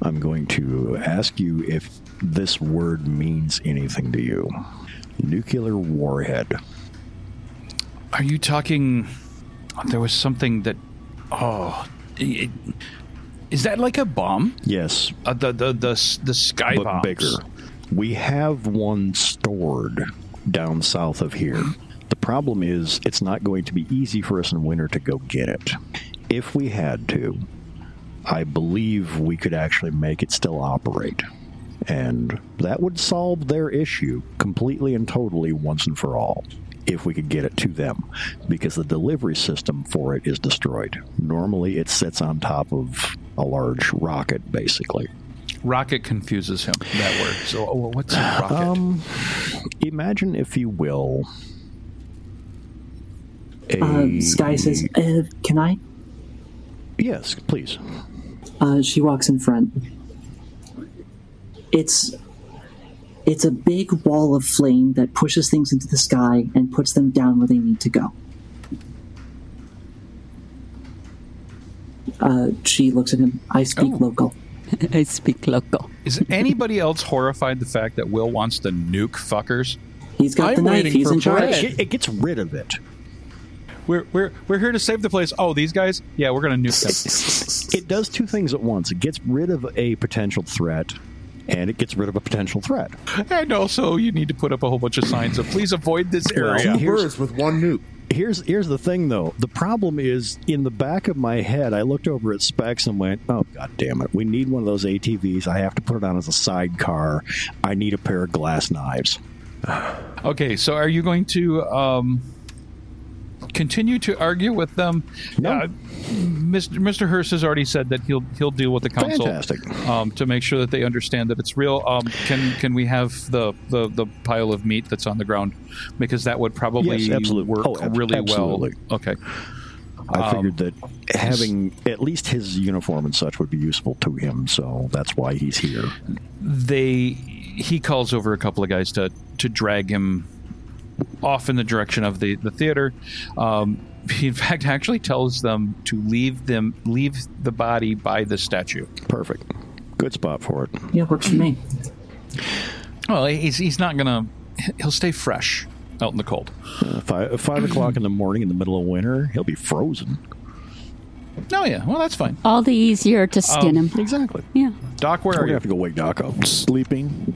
[0.00, 1.90] I'm going to ask you if
[2.22, 4.48] this word means anything to you.
[5.22, 6.54] Nuclear warhead.
[8.12, 9.06] Are you talking?
[9.86, 10.76] There was something that.
[11.30, 11.84] Oh,
[12.16, 12.48] it,
[13.50, 14.54] is that like a bomb?
[14.64, 17.02] Yes, Uh, the the the the sky but bombs.
[17.02, 17.32] bigger.
[17.92, 20.04] We have one stored
[20.50, 21.62] down south of here.
[22.10, 25.18] The problem is, it's not going to be easy for us in winter to go
[25.18, 25.72] get it.
[26.28, 27.38] If we had to,
[28.24, 31.22] I believe we could actually make it still operate.
[31.86, 36.44] And that would solve their issue completely and totally once and for all
[36.86, 38.04] if we could get it to them
[38.48, 40.98] because the delivery system for it is destroyed.
[41.18, 45.08] Normally, it sits on top of a large rocket, basically.
[45.64, 46.74] Rocket confuses him.
[46.98, 47.34] That word.
[47.46, 48.54] So oh, what's a rocket?
[48.54, 49.00] Um,
[49.80, 51.22] imagine, if you will,
[53.70, 55.78] a Uh, Sky says, uh, "Can I?"
[56.98, 57.78] yes, please.
[58.60, 59.72] Uh, she walks in front.
[61.72, 62.14] It's
[63.26, 67.10] it's a big wall of flame that pushes things into the sky and puts them
[67.10, 68.12] down where they need to go.
[72.20, 73.40] Uh, she looks at him.
[73.50, 73.98] I speak Oh.
[73.98, 74.34] local.
[74.92, 75.90] I speak local.
[76.04, 79.76] Is anybody else horrified the fact that Will wants to nuke fuckers?
[80.18, 80.86] He's got I'm the knife.
[80.92, 81.62] He's in charge.
[81.64, 82.74] It, it gets rid of it.
[83.86, 85.32] We're we're we're here to save the place.
[85.38, 86.02] Oh, these guys?
[86.16, 87.74] Yeah, we're gonna nuke them.
[87.78, 88.90] It does two things at once.
[88.90, 90.92] It gets rid of a potential threat,
[91.48, 92.90] and it gets rid of a potential threat.
[93.30, 96.10] and also, you need to put up a whole bunch of signs of please avoid
[96.10, 96.76] this area.
[96.76, 97.80] Two birds with one nuke.
[98.10, 99.34] Here's here's the thing though.
[99.38, 101.74] The problem is in the back of my head.
[101.74, 104.14] I looked over at specs and went, "Oh god damn it!
[104.14, 105.46] We need one of those ATVs.
[105.46, 107.22] I have to put it on as a sidecar.
[107.62, 109.18] I need a pair of glass knives."
[110.24, 112.20] Okay, so are you going to um,
[113.54, 115.02] continue to argue with them.
[115.38, 115.50] No.
[115.52, 116.78] Uh, Mr.
[116.78, 117.08] Mr.
[117.08, 119.28] Hurst has already said that he'll he'll deal with the council
[119.90, 121.82] um, to make sure that they understand that it's real.
[121.86, 125.52] Um, can can we have the, the, the pile of meat that's on the ground
[125.98, 127.52] because that would probably Yes, absolutely.
[127.54, 128.72] work Oh, ab- really absolutely.
[128.88, 128.96] well.
[128.96, 129.14] Okay.
[130.10, 130.74] I Um, figured that
[131.14, 135.34] having at least his uniform and such would be useful to him, so that's why
[135.34, 135.84] he's here.
[136.40, 140.26] they he calls over a couple of guys to to drag him
[141.22, 142.92] off in the direction of the the theater.
[143.36, 143.78] Um,
[144.10, 148.86] he in fact actually tells them to leave them leave the body by the statue.
[149.08, 149.44] Perfect.
[149.98, 150.70] Good spot for it.
[150.92, 151.56] Yeah, works for me.
[153.08, 154.26] Well, he's he's not gonna
[154.80, 155.66] he'll stay fresh
[156.00, 156.50] out in the cold.
[156.80, 160.18] Uh, five, five o'clock in the morning in the middle of winter, he'll be frozen.
[161.52, 162.36] Oh yeah, well that's fine.
[162.44, 164.00] All the easier to skin Um, him.
[164.00, 164.42] Exactly.
[164.54, 164.70] Yeah.
[164.96, 165.54] Doc, where We're are gonna you?
[165.54, 166.44] have to go wake Doc up.
[166.44, 167.34] Sleeping.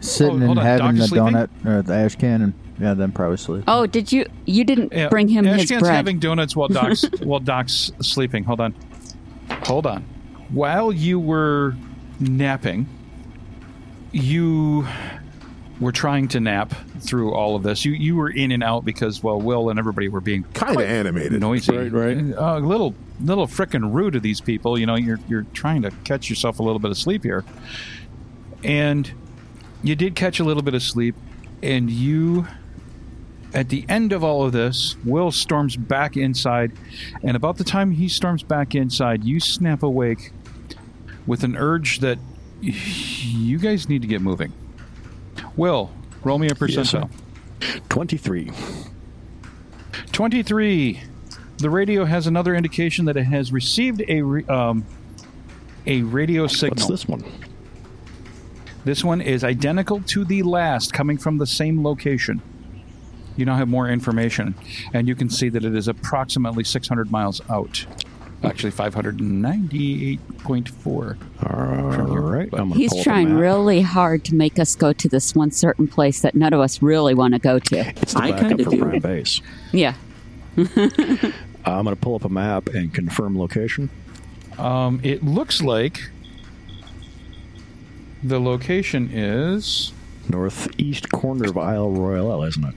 [0.00, 3.12] Sitting hold and on, having Doc the donut or the ash can, and yeah, then
[3.12, 3.64] probably sleep.
[3.68, 4.26] Oh, did you?
[4.46, 5.94] You didn't Yeah, bring him his Ashcan's bread.
[5.94, 8.44] having donuts while Doc's while Doc's sleeping.
[8.44, 8.74] Hold on,
[9.64, 10.02] hold on.
[10.50, 11.74] While you were
[12.20, 12.86] napping,
[14.12, 14.86] you
[15.80, 17.84] were trying to nap through all of this.
[17.84, 20.82] You you were in and out because well, Will and everybody were being Kind of
[20.86, 21.40] animated.
[21.40, 22.16] noisy, Right, right.
[22.36, 24.78] Uh, a little little frickin' rude to these people.
[24.78, 27.44] You know, you're you're trying to catch yourself a little bit of sleep here,
[28.62, 29.10] and
[29.82, 31.14] you did catch a little bit of sleep,
[31.62, 32.46] and you.
[33.54, 36.72] At the end of all of this, Will storms back inside,
[37.22, 40.32] and about the time he storms back inside, you snap awake
[41.24, 42.18] with an urge that
[42.60, 44.52] you guys need to get moving.
[45.56, 45.92] Will,
[46.24, 47.10] roll me a Yes, percentile.
[47.88, 48.50] 23.
[50.10, 51.00] 23.
[51.58, 54.84] The radio has another indication that it has received a re- um,
[55.86, 56.70] a radio signal.
[56.74, 57.22] What's this one?
[58.84, 62.42] This one is identical to the last, coming from the same location.
[63.36, 64.54] You now have more information,
[64.92, 67.86] and you can see that it is approximately 600 miles out.
[68.42, 71.16] Actually, 598.4.
[71.46, 72.48] All right.
[72.52, 73.40] I'm gonna He's pull up a trying map.
[73.40, 76.82] really hard to make us go to this one certain place that none of us
[76.82, 77.78] really want to go to.
[78.02, 78.78] It's the I backup kinda for do.
[78.78, 79.40] Prime Base.
[79.72, 79.94] Yeah.
[80.56, 83.88] I'm going to pull up a map and confirm location.
[84.58, 86.10] Um, it looks like
[88.22, 89.92] the location is
[90.28, 92.74] Northeast corner of Isle Royale, isn't it?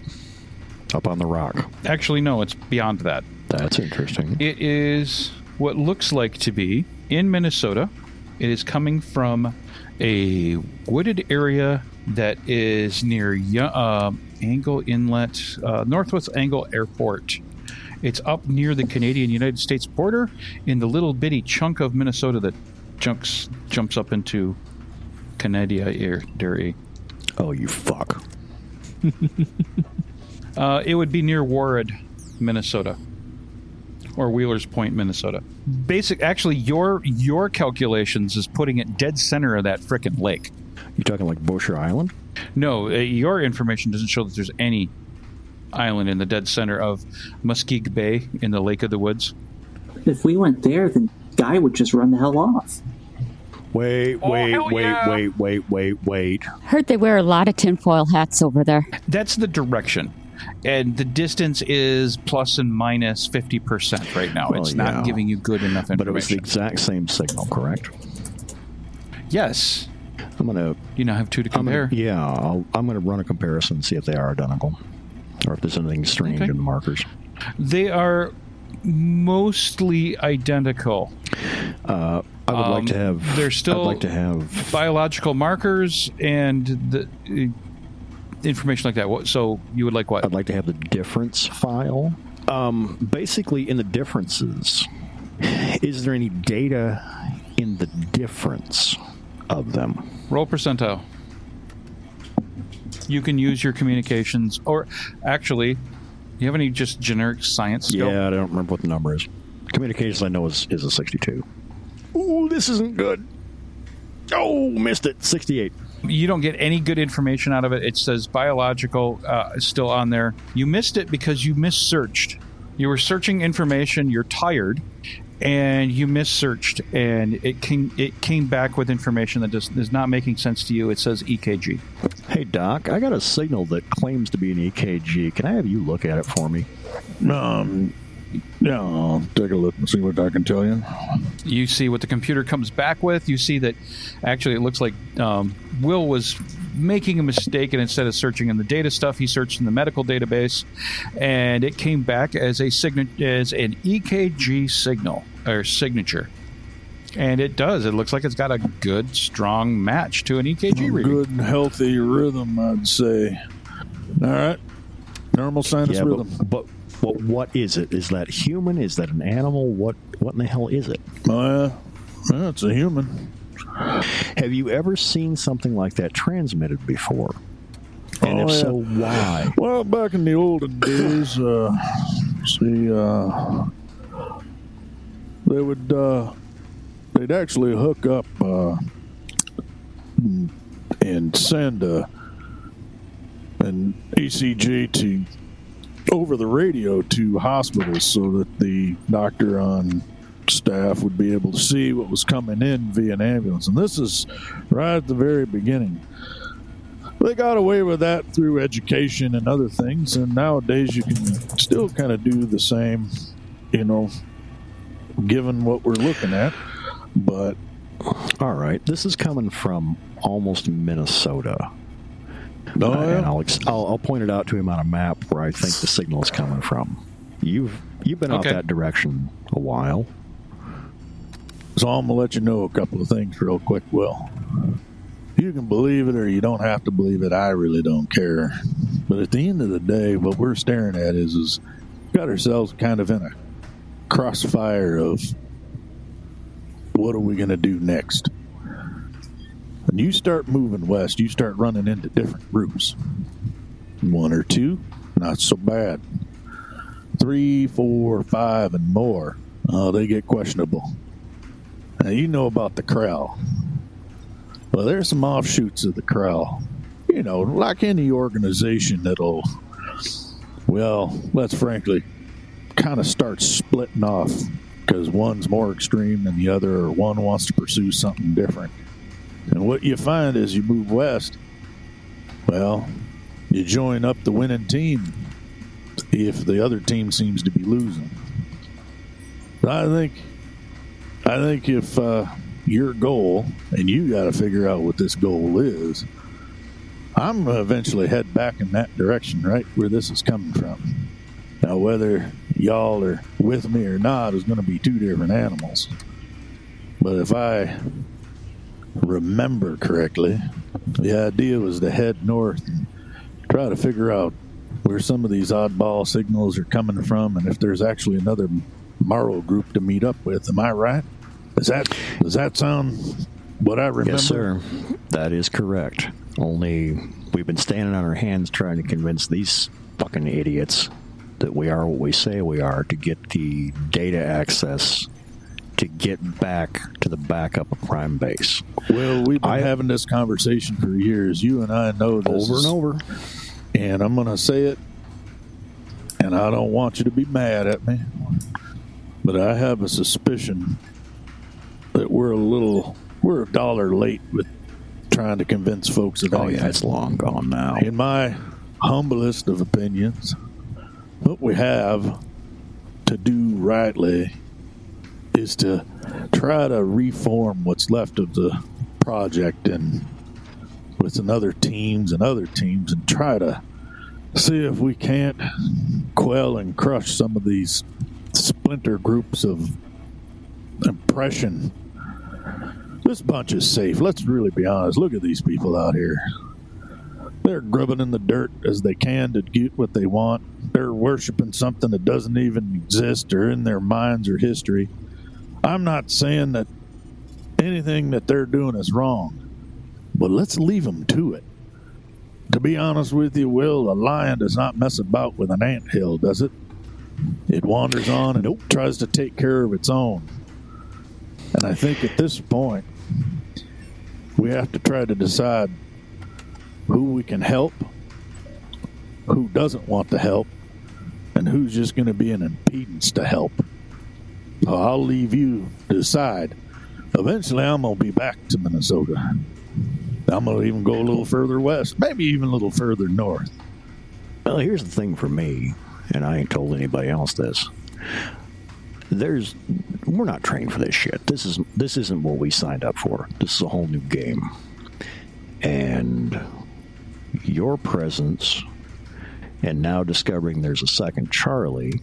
[0.93, 1.69] Up on the rock.
[1.85, 3.23] actually no, it's beyond that.
[3.49, 4.37] That's interesting.
[4.39, 7.89] It is what looks like to be in Minnesota.
[8.39, 9.55] It is coming from
[9.99, 14.11] a wooded area that is near uh,
[14.41, 17.39] Angle Inlet, uh, Northwest Angle Airport.
[18.03, 20.29] It's up near the Canadian United States border
[20.67, 22.53] in the little bitty chunk of Minnesota that
[22.99, 24.55] jumps jumps up into
[25.39, 26.75] Canada Air Dairy.
[27.37, 28.21] Oh, you fuck.
[30.57, 31.91] Uh, it would be near Warroad,
[32.39, 32.97] Minnesota,
[34.15, 35.41] or Wheeler's Point, Minnesota.
[35.85, 40.51] Basic, actually, your your calculations is putting it dead center of that frickin' lake.
[40.97, 42.11] You talking like Bosher Island?
[42.55, 44.89] No, uh, your information doesn't show that there's any
[45.73, 47.03] island in the dead center of
[47.43, 49.33] Muskegon Bay in the Lake of the Woods.
[50.05, 52.81] If we went there, then Guy would just run the hell off.
[53.73, 55.09] Wait, wait, hell wait, yeah.
[55.09, 56.43] wait, wait, wait, wait.
[56.43, 58.87] Heard they wear a lot of tinfoil hats over there.
[59.07, 60.11] That's the direction.
[60.65, 64.49] And the distance is plus and minus 50% right now.
[64.49, 65.97] Well, it's not giving you good enough information.
[65.97, 67.89] But it was the exact same signal, correct?
[69.29, 69.87] yes.
[70.39, 71.87] I'm gonna, You now have two to I'm compare.
[71.87, 74.79] gonna yeah, I'll, I'm gonna run a comparison and see if they are identical,
[75.47, 76.49] or if there's anything strange Okay.
[76.51, 77.03] in the markers.
[77.59, 78.31] They are
[78.83, 81.11] mostly identical.
[81.85, 83.35] I would Um, like to have.
[83.35, 84.69] they're still- I'd like to have.
[84.71, 87.51] Biological markers and the uh,
[88.47, 89.09] information like that.
[89.09, 90.25] What- So you would like what?
[90.25, 92.15] I'd like to have the difference file.
[92.47, 94.87] Um, basically, in the differences,
[95.81, 97.01] is there any data
[97.57, 98.95] in the difference
[99.49, 100.07] of them?
[100.29, 101.01] Roll percentile.
[103.09, 104.87] You can use your communications, or
[105.25, 105.77] actually,
[106.39, 108.09] you have any just generic science skill?
[108.11, 109.27] Yeah, I don't remember what the number is.
[109.73, 111.43] Communications, I know is is a sixty-two.
[112.15, 113.25] Ooh, this isn't good.
[114.33, 115.23] Oh, missed it.
[115.23, 115.73] Sixty-eight.
[116.03, 117.83] You don't get any good information out of it.
[117.83, 120.33] It says biological uh, is still on there.
[120.53, 122.37] You missed it because you missearched.
[122.77, 124.09] You were searching information.
[124.09, 124.81] You're tired,
[125.41, 130.09] and you missearched, and it came it came back with information that just is not
[130.09, 130.89] making sense to you.
[130.89, 131.79] It says E EKG.
[132.29, 135.33] Hey, Doc, I got a signal that claims to be an EKG.
[135.33, 136.65] Can I have you look at it for me?
[137.29, 137.93] Um,
[138.59, 140.83] Yeah, I'll take a look and see what I can tell you.
[141.45, 143.29] You see what the computer comes back with.
[143.29, 143.75] You see that
[144.23, 146.35] actually it looks like um, Will was
[146.75, 149.71] making a mistake, and instead of searching in the data stuff, he searched in the
[149.71, 150.63] medical database,
[151.19, 156.29] and it came back as a signa- as an EKG signal or signature.
[157.15, 157.85] And it does.
[157.85, 161.13] It looks like it's got a good, strong match to an EKG reading.
[161.13, 163.39] Good healthy rhythm, I'd say.
[164.21, 164.59] All right.
[165.35, 166.29] Normal sinus Yeah, rhythm.
[166.37, 166.65] but, but
[167.01, 167.93] but what is it?
[167.93, 168.77] Is that human?
[168.77, 169.67] Is that an animal?
[169.71, 170.99] What what in the hell is it?
[171.25, 171.71] Yeah.
[172.29, 173.31] Well, it's a human.
[174.37, 177.35] Have you ever seen something like that transmitted before?
[178.21, 178.55] And Oh, if yeah.
[178.55, 179.53] so, why?
[179.57, 181.71] Well, back in the olden days, uh,
[182.45, 183.65] see, uh,
[185.45, 186.33] they would, uh,
[187.13, 188.75] they'd actually hook up uh,
[191.01, 192.09] and send a,
[193.59, 195.23] an ECG to
[196.11, 200.03] over the radio to hospitals so that the doctor on
[200.49, 203.67] staff would be able to see what was coming in via an ambulance.
[203.67, 204.25] And this is
[204.69, 206.01] right at the very beginning
[207.19, 211.15] they got away with that through education and other things and nowadays you can
[211.57, 213.09] still kind of do the same
[213.71, 214.07] you know
[215.25, 216.53] given what we're looking at
[217.15, 217.57] but
[218.39, 221.71] All right, this is coming from almost Minnesota.
[222.81, 223.25] Oh, Uh, and.
[223.25, 225.73] I'll, ex- I'll I'll point it out to him on a map where I think
[225.75, 227.03] the signal is coming from.
[227.41, 228.49] You've you've been Okay.
[228.49, 230.05] out that direction a while.
[231.77, 234.29] so i'm gonna let you know a couple of things real quick will
[235.37, 238.51] you can believe it or you don't have to believe it i really don't care
[239.07, 241.59] but at the end of the day what we're staring at is is
[242.13, 243.29] got ourselves kind of in a
[244.09, 245.21] crossfire of
[246.93, 248.29] what are we going to do next
[249.87, 252.95] when you start moving west you start running into different groups.
[254.01, 254.79] One or two
[255.15, 256.01] not so bad.
[257.19, 259.37] Three four five and more
[259.69, 260.93] oh they get questionable.
[262.03, 263.39] Now you know about the corral.
[264.71, 266.61] Well there's some offshoots of the corral.
[267.09, 269.43] You know like any organization that'll
[270.67, 272.03] well let's frankly
[272.75, 274.31] kind of start splitting off
[274.85, 278.71] because one's more extreme than the other or one wants to pursue something different
[279.51, 281.37] and what you find as you move west
[282.47, 282.87] well
[283.49, 285.13] you join up the winning team
[286.11, 288.09] if the other team seems to be losing
[289.61, 290.13] But i think
[291.25, 292.25] i think if uh,
[292.65, 296.05] your goal and you got to figure out what this goal is
[297.15, 301.07] i'm gonna eventually head back in that direction right where this is coming from
[301.67, 305.89] now, whether y'all are with me or not is going to be two different animals.
[307.01, 307.77] But if I
[309.01, 310.39] remember correctly,
[310.85, 312.87] the idea was to head north and
[313.49, 314.33] try to figure out
[314.83, 318.47] where some of these oddball signals are coming from and if there's actually another
[318.99, 320.49] Morrow group to meet up with.
[320.49, 321.03] Am I right?
[321.55, 321.87] Does that
[322.19, 323.27] does that sound
[323.59, 324.11] what I remember?
[324.11, 324.61] Yes, sir.
[325.09, 326.07] That is correct.
[326.37, 326.99] Only
[327.33, 330.89] we've been standing on our hands trying to convince these fucking idiots
[331.39, 335.07] that we are what we say we are to get the data access
[335.77, 338.63] to get back to the backup of Prime Base.
[338.89, 341.41] Well, we've been I- having this conversation for years.
[341.43, 342.99] You and I know this Over and over.
[343.75, 344.79] and I'm going to say it,
[346.19, 347.99] and I don't want you to be mad at me,
[349.23, 350.77] but I have a suspicion
[351.93, 354.47] that we're a little, we're a dollar late with
[355.11, 356.33] trying to convince folks that.
[356.33, 357.75] Oh, yeah, it's long gone now.
[357.75, 358.35] In my
[358.81, 360.35] humblest of opinions,
[361.21, 362.23] what we have
[363.05, 364.33] to do rightly
[365.37, 365.85] is to
[366.33, 368.63] try to reform what's left of the
[368.99, 370.05] project and
[370.99, 373.61] with some other teams and other teams and try to
[374.35, 375.39] see if we can't
[376.15, 377.83] quell and crush some of these
[378.33, 379.71] splinter groups of
[380.85, 381.71] impression.
[383.03, 384.01] This bunch is safe.
[384.01, 384.97] Let's really be honest.
[384.97, 386.19] Look at these people out here.
[387.43, 390.73] They're grubbing in the dirt as they can to get what they want.
[390.73, 394.89] They're worshiping something that doesn't even exist or in their minds or history.
[395.63, 396.67] I'm not saying that
[397.59, 399.49] anything that they're doing is wrong,
[400.15, 401.43] but let's leave them to it.
[402.53, 405.91] To be honest with you, Will, a lion does not mess about with an ant
[405.91, 406.51] hill, does it?
[407.49, 410.27] It wanders on and tries to take care of its own.
[411.53, 412.85] And I think at this point,
[414.37, 415.69] we have to try to decide
[416.87, 417.73] who we can help,
[419.25, 420.47] who doesn't want to help,
[421.35, 423.51] and who's just going to be an impedance to help.
[424.75, 426.55] I'll leave you to decide.
[427.15, 429.15] Eventually, I'm going to be back to Minnesota.
[430.29, 433.49] I'm going to even go a little further west, maybe even a little further north.
[434.45, 435.73] Well, here's the thing for me,
[436.13, 437.69] and I ain't told anybody else this.
[439.09, 439.55] there's
[440.05, 441.25] we're not trained for this shit.
[441.27, 443.27] This is this isn't what we signed up for.
[443.39, 444.41] This is a whole new game.
[445.61, 446.39] And
[447.43, 448.63] your presence
[449.63, 452.01] and now discovering there's a second Charlie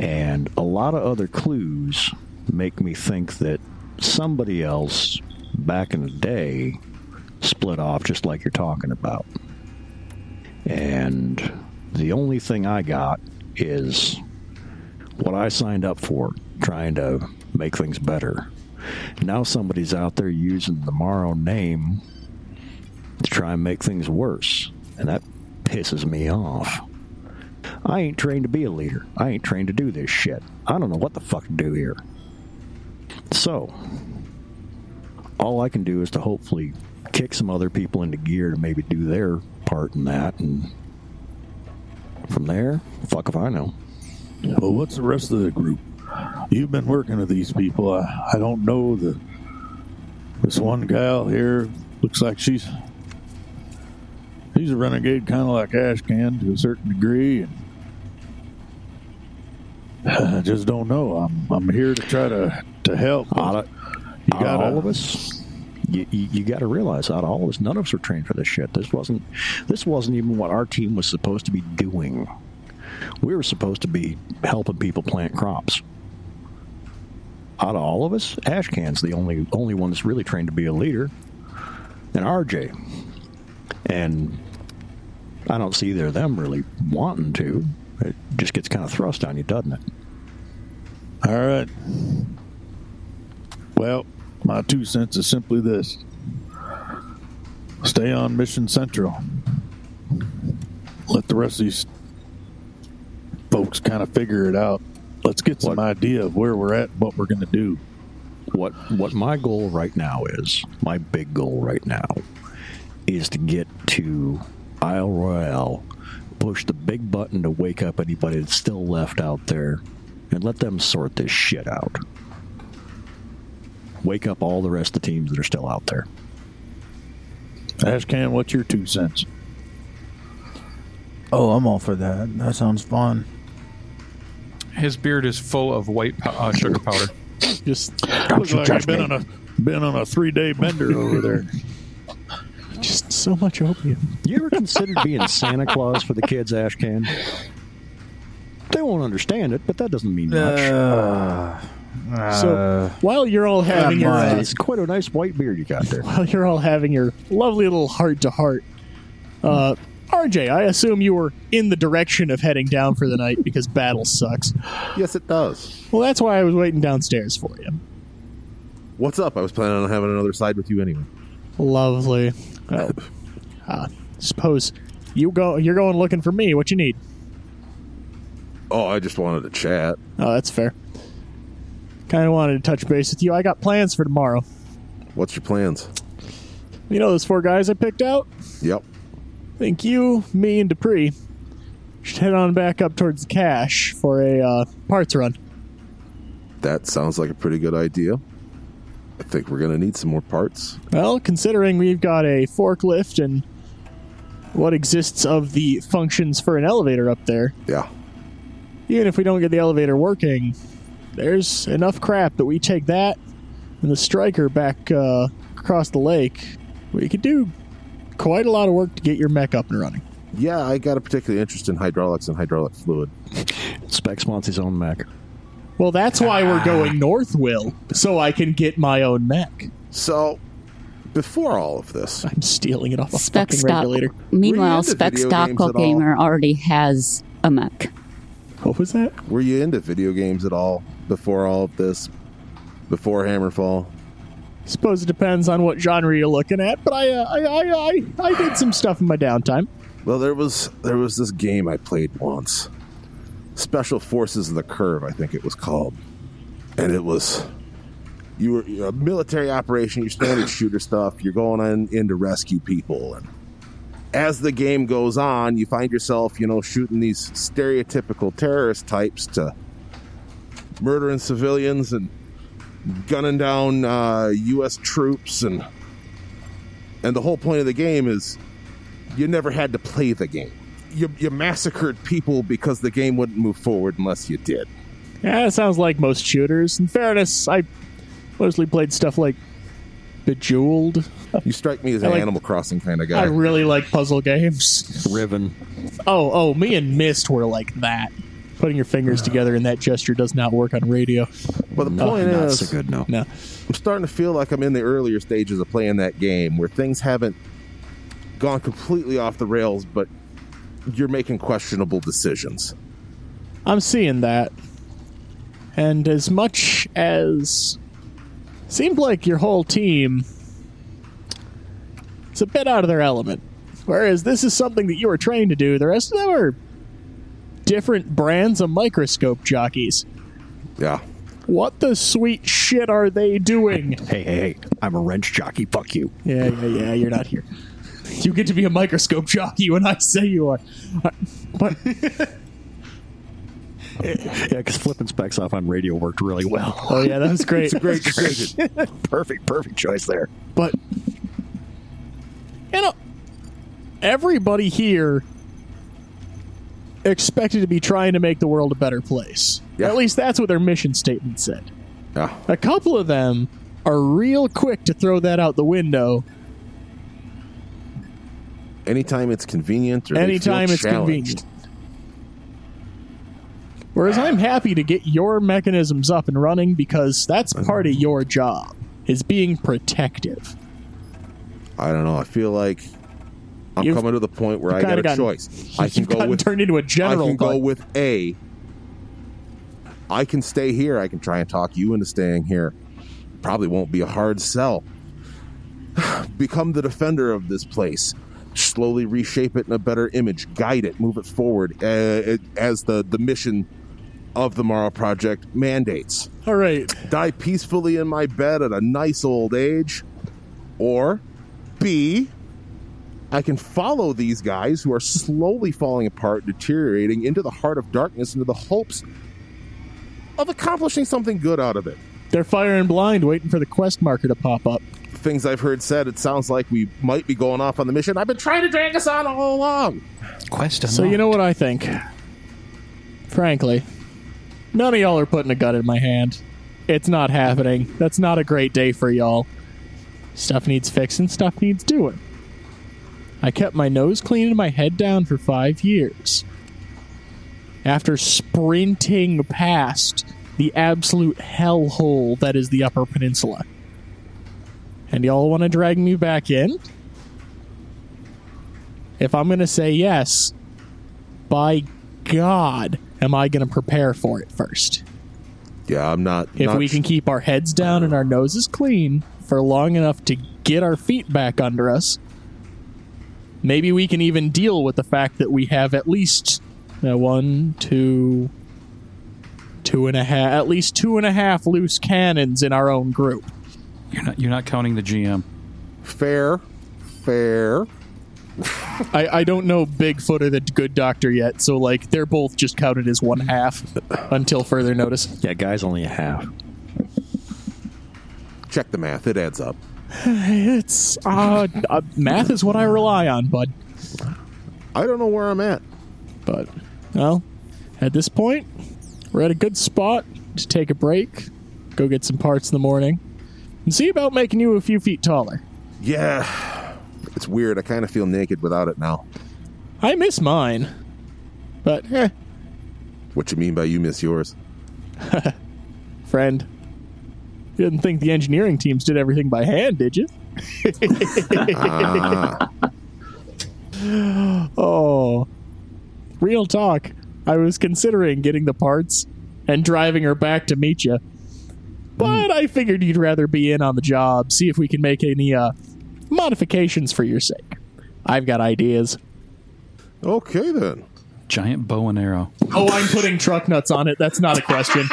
[0.00, 2.12] and a lot of other clues
[2.50, 3.60] make me think that
[4.00, 5.20] somebody else
[5.54, 6.78] back in the day
[7.40, 9.26] split off just like you're talking about.
[10.64, 11.52] And
[11.92, 13.20] the only thing I got
[13.56, 14.16] is
[15.16, 16.32] what I signed up for,
[16.62, 18.50] trying to make things better.
[19.20, 22.00] Now somebody's out there using the Morrow name
[23.22, 25.22] to try and make things worse, and that
[25.64, 26.80] pisses me off.
[27.84, 29.06] I ain't trained to be a leader.
[29.16, 30.42] I ain't trained to do this shit.
[30.66, 31.96] I don't know what the fuck to do here.
[33.32, 33.72] So,
[35.38, 36.72] all I can do is to hopefully
[37.12, 40.70] kick some other people into gear to maybe do their part in that, and
[42.28, 43.74] from there, fuck if I know.
[44.42, 45.78] Well, what's the rest of the group?
[46.50, 47.92] You've been working with these people.
[47.92, 49.18] I, I don't know the
[50.42, 51.68] this one gal here
[52.02, 52.66] looks like she's
[54.56, 57.42] she's a renegade, kind of like Ashcan to a certain degree.
[57.42, 57.52] And
[60.06, 61.16] I just don't know.
[61.18, 63.28] I'm I'm here to try to to help.
[63.36, 63.68] Out of,
[64.26, 65.42] You out gotta- all of us,
[65.88, 67.98] you, you, you got to realize, out of all of us, none of us were
[67.98, 68.72] trained for this shit.
[68.72, 69.22] This wasn't
[69.66, 72.28] this wasn't even what our team was supposed to be doing.
[73.22, 75.82] We were supposed to be helping people plant crops.
[77.60, 80.64] Out of all of us, Ashcan's the only only one that's really trained to be
[80.66, 81.10] a leader,
[82.14, 82.74] and RJ.
[83.86, 84.38] And
[85.48, 87.64] I don't see either of them really wanting to.
[88.02, 89.80] It just gets kind of thrust on you, doesn't it?
[91.26, 91.68] All right.
[93.76, 94.06] Well,
[94.44, 95.98] my two cents is simply this
[97.84, 99.16] stay on Mission Central.
[101.08, 101.86] Let the rest of these
[103.50, 104.80] folks kind of figure it out.
[105.24, 107.78] Let's get some What- idea of where we're at, and what we're going to do.
[108.52, 112.04] what what my goal right now is my big goal right now
[113.06, 114.40] is to get to
[114.82, 115.84] Isle Royale,
[116.40, 119.80] push the big button to wake up anybody that's still left out there,
[120.32, 121.96] and let them sort this shit out.
[124.02, 126.06] Wake up all the rest of the teams that are still out there.
[127.78, 129.24] Ashcan, what's your two cents?
[131.32, 132.36] Oh, I'm all for that.
[132.38, 133.24] That sounds fun.
[134.74, 137.06] His beard is full of white pow- uh, sugar powder.
[137.64, 137.92] Just,
[138.30, 139.24] Looks like you've been on a
[139.60, 141.44] been on a three day bender over there.
[143.20, 144.18] just so much opium.
[144.24, 147.06] You ever considered being Santa Claus for the kids, Ashcan?
[148.70, 150.58] They won't understand it, but that doesn't mean much.
[150.60, 151.60] Uh,
[152.32, 155.86] So while you're all having your uh, it's quite a nice white beard you got
[155.86, 156.02] there.
[156.02, 158.62] while you're all having your lovely little heart to heart,
[159.42, 159.74] uh,
[160.08, 163.66] RJ, I assume you were in the direction of heading down for the night because
[163.68, 164.52] battle sucks.
[164.96, 165.86] Yes, it does.
[165.92, 167.70] Well, that's why I was waiting downstairs for you.
[168.98, 169.36] What's up?
[169.36, 171.04] I was planning on having another side with you anyway.
[171.58, 172.32] Lovely.
[172.70, 172.92] Well,
[173.66, 174.72] uh, suppose
[175.14, 175.56] you go.
[175.56, 176.54] You're going looking for me.
[176.54, 176.96] What you need?
[178.70, 179.96] Oh, I just wanted to chat.
[180.18, 180.72] Oh, that's fair.
[182.08, 183.34] Kind of wanted to touch base with you.
[183.34, 184.42] I got plans for tomorrow.
[185.14, 185.88] What's your plans?
[186.88, 188.26] You know those four guys I picked out?
[188.62, 188.82] Yep.
[189.54, 191.12] I think you, me, and Dupree
[192.02, 195.36] should head on back up towards the cache for a uh, parts run.
[196.60, 198.20] That sounds like a pretty good idea.
[199.20, 200.78] I think we're going to need some more parts.
[200.92, 203.44] Well, considering we've got a forklift and
[204.54, 207.88] what exists of the functions for an elevator up there, Yeah.
[208.88, 210.56] even if we don't get the elevator working,
[211.14, 213.18] there's enough crap that we take that
[213.82, 216.56] and the striker back uh, across the lake.
[216.92, 217.48] We could do
[218.16, 220.02] quite a lot of work to get your mech up and running.
[220.34, 223.10] Yeah, I got a particular interest in hydraulics and hydraulic fluid.
[223.88, 225.04] Specs wants his own mech.
[225.80, 229.70] Well, that's why we're going north, Will, so I can get my own mech.
[229.90, 230.38] So,
[231.14, 233.70] before all of this, I'm stealing it off a Spec fucking Stock.
[233.70, 234.14] regulator.
[234.30, 235.72] Meanwhile, into Spec video Stock games at all?
[235.72, 237.90] Gamer already has a mech.
[238.62, 239.26] What was that?
[239.30, 242.10] were you into video games at all before all of this?
[242.90, 243.86] Before Hammerfall?
[244.66, 248.02] Suppose it depends on what genre you're looking at, but I, uh, I, I, I,
[248.18, 249.66] I did some stuff in my downtime.
[250.04, 252.68] Well, there was there was this game I played once.
[253.60, 255.94] Special Forces of the Curve, I think it was called.
[256.76, 257.46] And it was
[258.38, 262.58] you were a military operation, your standard shooter stuff, you're going on in to rescue
[262.58, 263.28] people and
[264.12, 269.26] as the game goes on, you find yourself, you know, shooting these stereotypical terrorist types
[269.28, 269.54] to
[270.80, 272.08] murdering civilians and
[273.06, 274.78] gunning down uh, U.S.
[274.78, 275.64] troops, and
[277.02, 278.36] and the whole point of the game is
[279.16, 280.52] you never had to play the game.
[280.90, 284.68] You, you massacred people because the game wouldn't move forward unless you did.
[285.22, 286.80] Yeah, it sounds like most shooters.
[286.80, 287.62] In fairness, I
[288.38, 289.36] mostly played stuff like
[290.24, 291.08] Bejeweled.
[291.44, 293.20] You strike me as I an like- Animal Crossing kind of guy.
[293.20, 295.06] I really like puzzle games.
[295.10, 295.54] Riven.
[296.06, 298.10] Oh, oh, me and Myst were like that.
[298.58, 301.26] Putting your fingers together in that gesture does not work on radio.
[301.74, 303.06] but the point Not is, so good, no.
[303.08, 303.20] No.
[303.20, 306.68] I'm starting to feel like I'm in the earlier stages of playing that game where
[306.68, 307.36] things haven't
[308.38, 310.08] gone completely off the rails, but
[310.92, 312.74] you're making questionable decisions.
[313.66, 314.52] I'm seeing that.
[315.76, 317.78] And as much as
[318.68, 320.24] seemed like your whole team
[322.32, 323.42] is a bit out of their element.
[323.86, 326.54] Whereas this is something that you were trained to do, the rest of them are
[327.64, 330.04] different brands of microscope jockeys.
[330.78, 331.00] Yeah.
[331.46, 333.92] What the sweet shit are they doing?
[333.92, 334.56] Hey, hey, hey!
[334.82, 335.64] I'm a wrench jockey.
[335.64, 336.12] Fuck you.
[336.24, 337.44] Yeah, yeah, yeah, you're not here.
[338.10, 340.60] You get to be a microscope jockey when I say you are.
[341.54, 341.76] But
[344.02, 346.74] Yeah, because flipping specs off on radio worked really well.
[346.90, 347.72] oh yeah, that was great.
[347.80, 348.68] Great decision.
[349.04, 350.28] perfect, perfect choice there.
[350.54, 350.74] But
[352.72, 352.94] you know,
[354.00, 355.22] everybody here
[357.04, 359.60] expected to be trying to make the world a better place.
[359.76, 359.88] Yeah.
[359.88, 361.70] At least that's what their mission statement said.
[362.14, 362.34] yeah.
[362.48, 363.48] A couple of them
[363.84, 366.24] are real quick to throw that out the window
[368.86, 371.44] Anytime it's convenient or anytime it's convenient.
[373.94, 377.66] Whereas I'm happy to get your mechanisms up and running because that's uh-huh.
[377.66, 378.74] part of your job
[379.06, 380.56] is being protective.
[381.78, 382.16] I don't know.
[382.16, 382.80] I feel like
[383.76, 385.78] I'm You've- coming to the point where I got a gotten- choice.
[385.78, 387.26] I can go with turned into a general.
[387.26, 388.36] I can go with A.
[390.08, 390.98] I can stay here.
[390.98, 392.74] I can try and talk you into staying here.
[393.42, 394.82] Probably won't be a hard sell.
[396.36, 398.14] Become the defender of this place.
[398.54, 400.52] Slowly reshape it in a better image.
[400.54, 400.98] Guide it.
[401.00, 403.66] Move it forward uh, it- as the, the mission
[404.36, 406.30] of the Morrow Project mandates.
[406.46, 406.92] All right.
[407.10, 410.02] Die peacefully in my bed at a nice old age.
[410.78, 411.20] Or
[411.78, 412.28] B,
[413.32, 417.92] I can follow these guys who are slowly falling apart, deteriorating into the heart of
[417.92, 419.02] darkness, into the hopes
[420.38, 421.98] of accomplishing something good out of it.
[422.30, 424.80] They're firing blind, waiting for the quest marker to pop up.
[425.20, 428.16] Things I've heard said, it sounds like we might be going off on the mission.
[428.16, 430.02] I've been trying to drag us on all along.
[430.48, 431.86] Quest So you know what I think?
[433.28, 433.82] Frankly,
[434.72, 436.40] none of y'all are putting a gun in my hand.
[436.88, 437.94] It's not happening.
[437.98, 439.46] That's not a great day for y'all.
[440.34, 442.18] Stuff needs fixing, stuff needs doing.
[443.42, 446.44] I kept my nose clean and my head down for five years.
[447.84, 453.64] After sprinting past the absolute hellhole that is the Upper Peninsula.
[455.10, 456.78] And y'all want to drag me back in?
[459.18, 460.54] If I'm going to say yes,
[461.48, 461.84] by
[462.24, 465.04] God, am I going to prepare for it first?
[465.88, 466.48] Yeah, I'm not.
[466.54, 470.24] If not we can keep our heads down and our noses clean for long enough
[470.26, 472.18] to get our feet back under us,
[473.62, 476.62] maybe we can even deal with the fact that we have at least
[477.04, 478.48] uh, one, two,
[479.82, 483.10] two and a half, at least two and a half loose cannons in our own
[483.10, 483.44] group.
[484.10, 485.42] You're not you're not counting the GM.
[486.02, 486.58] fair,
[487.24, 487.86] fair.
[489.12, 492.76] I, I don't know Bigfoot or the Good Doctor yet, so like they're both just
[492.76, 493.82] counted as one half
[494.32, 495.42] until further notice.
[495.42, 496.46] Yeah, guy's only a half.
[498.68, 499.76] Check the math; it adds up.
[500.26, 503.70] It's uh, uh math is what I rely on, bud.
[504.94, 505.82] I don't know where I'm at.
[506.44, 506.68] But
[507.14, 507.42] well,
[508.00, 508.66] at this point,
[509.32, 510.24] we're at a good spot
[510.56, 511.48] to take a break,
[511.94, 513.20] go get some parts in the morning,
[513.84, 515.62] and see about making you a few feet taller.
[516.02, 516.96] Yeah,
[517.36, 517.78] it's weird.
[517.78, 519.26] I kind of feel naked without it now.
[520.02, 520.88] I miss mine,
[521.84, 522.28] but eh,
[523.34, 524.56] What you mean by you miss yours?
[526.24, 526.66] friend.
[527.76, 530.26] You didn't think the engineering teams did everything by hand, did you?
[531.56, 532.70] Ah,
[534.76, 535.46] Oh,
[536.40, 537.10] real talk.
[537.46, 539.26] I was considering getting the parts
[539.68, 541.18] and driving her back to meet you.
[542.20, 545.24] But I figured you'd rather be in on the job, see if we can make
[545.24, 545.72] any uh,
[546.28, 547.76] modifications for your sake.
[548.26, 549.16] I've got ideas.
[550.22, 551.04] okay then.
[551.48, 552.52] Giant bow and arrow.
[552.72, 554.16] Oh, I'm putting truck nuts on it.
[554.18, 555.08] That's not a question.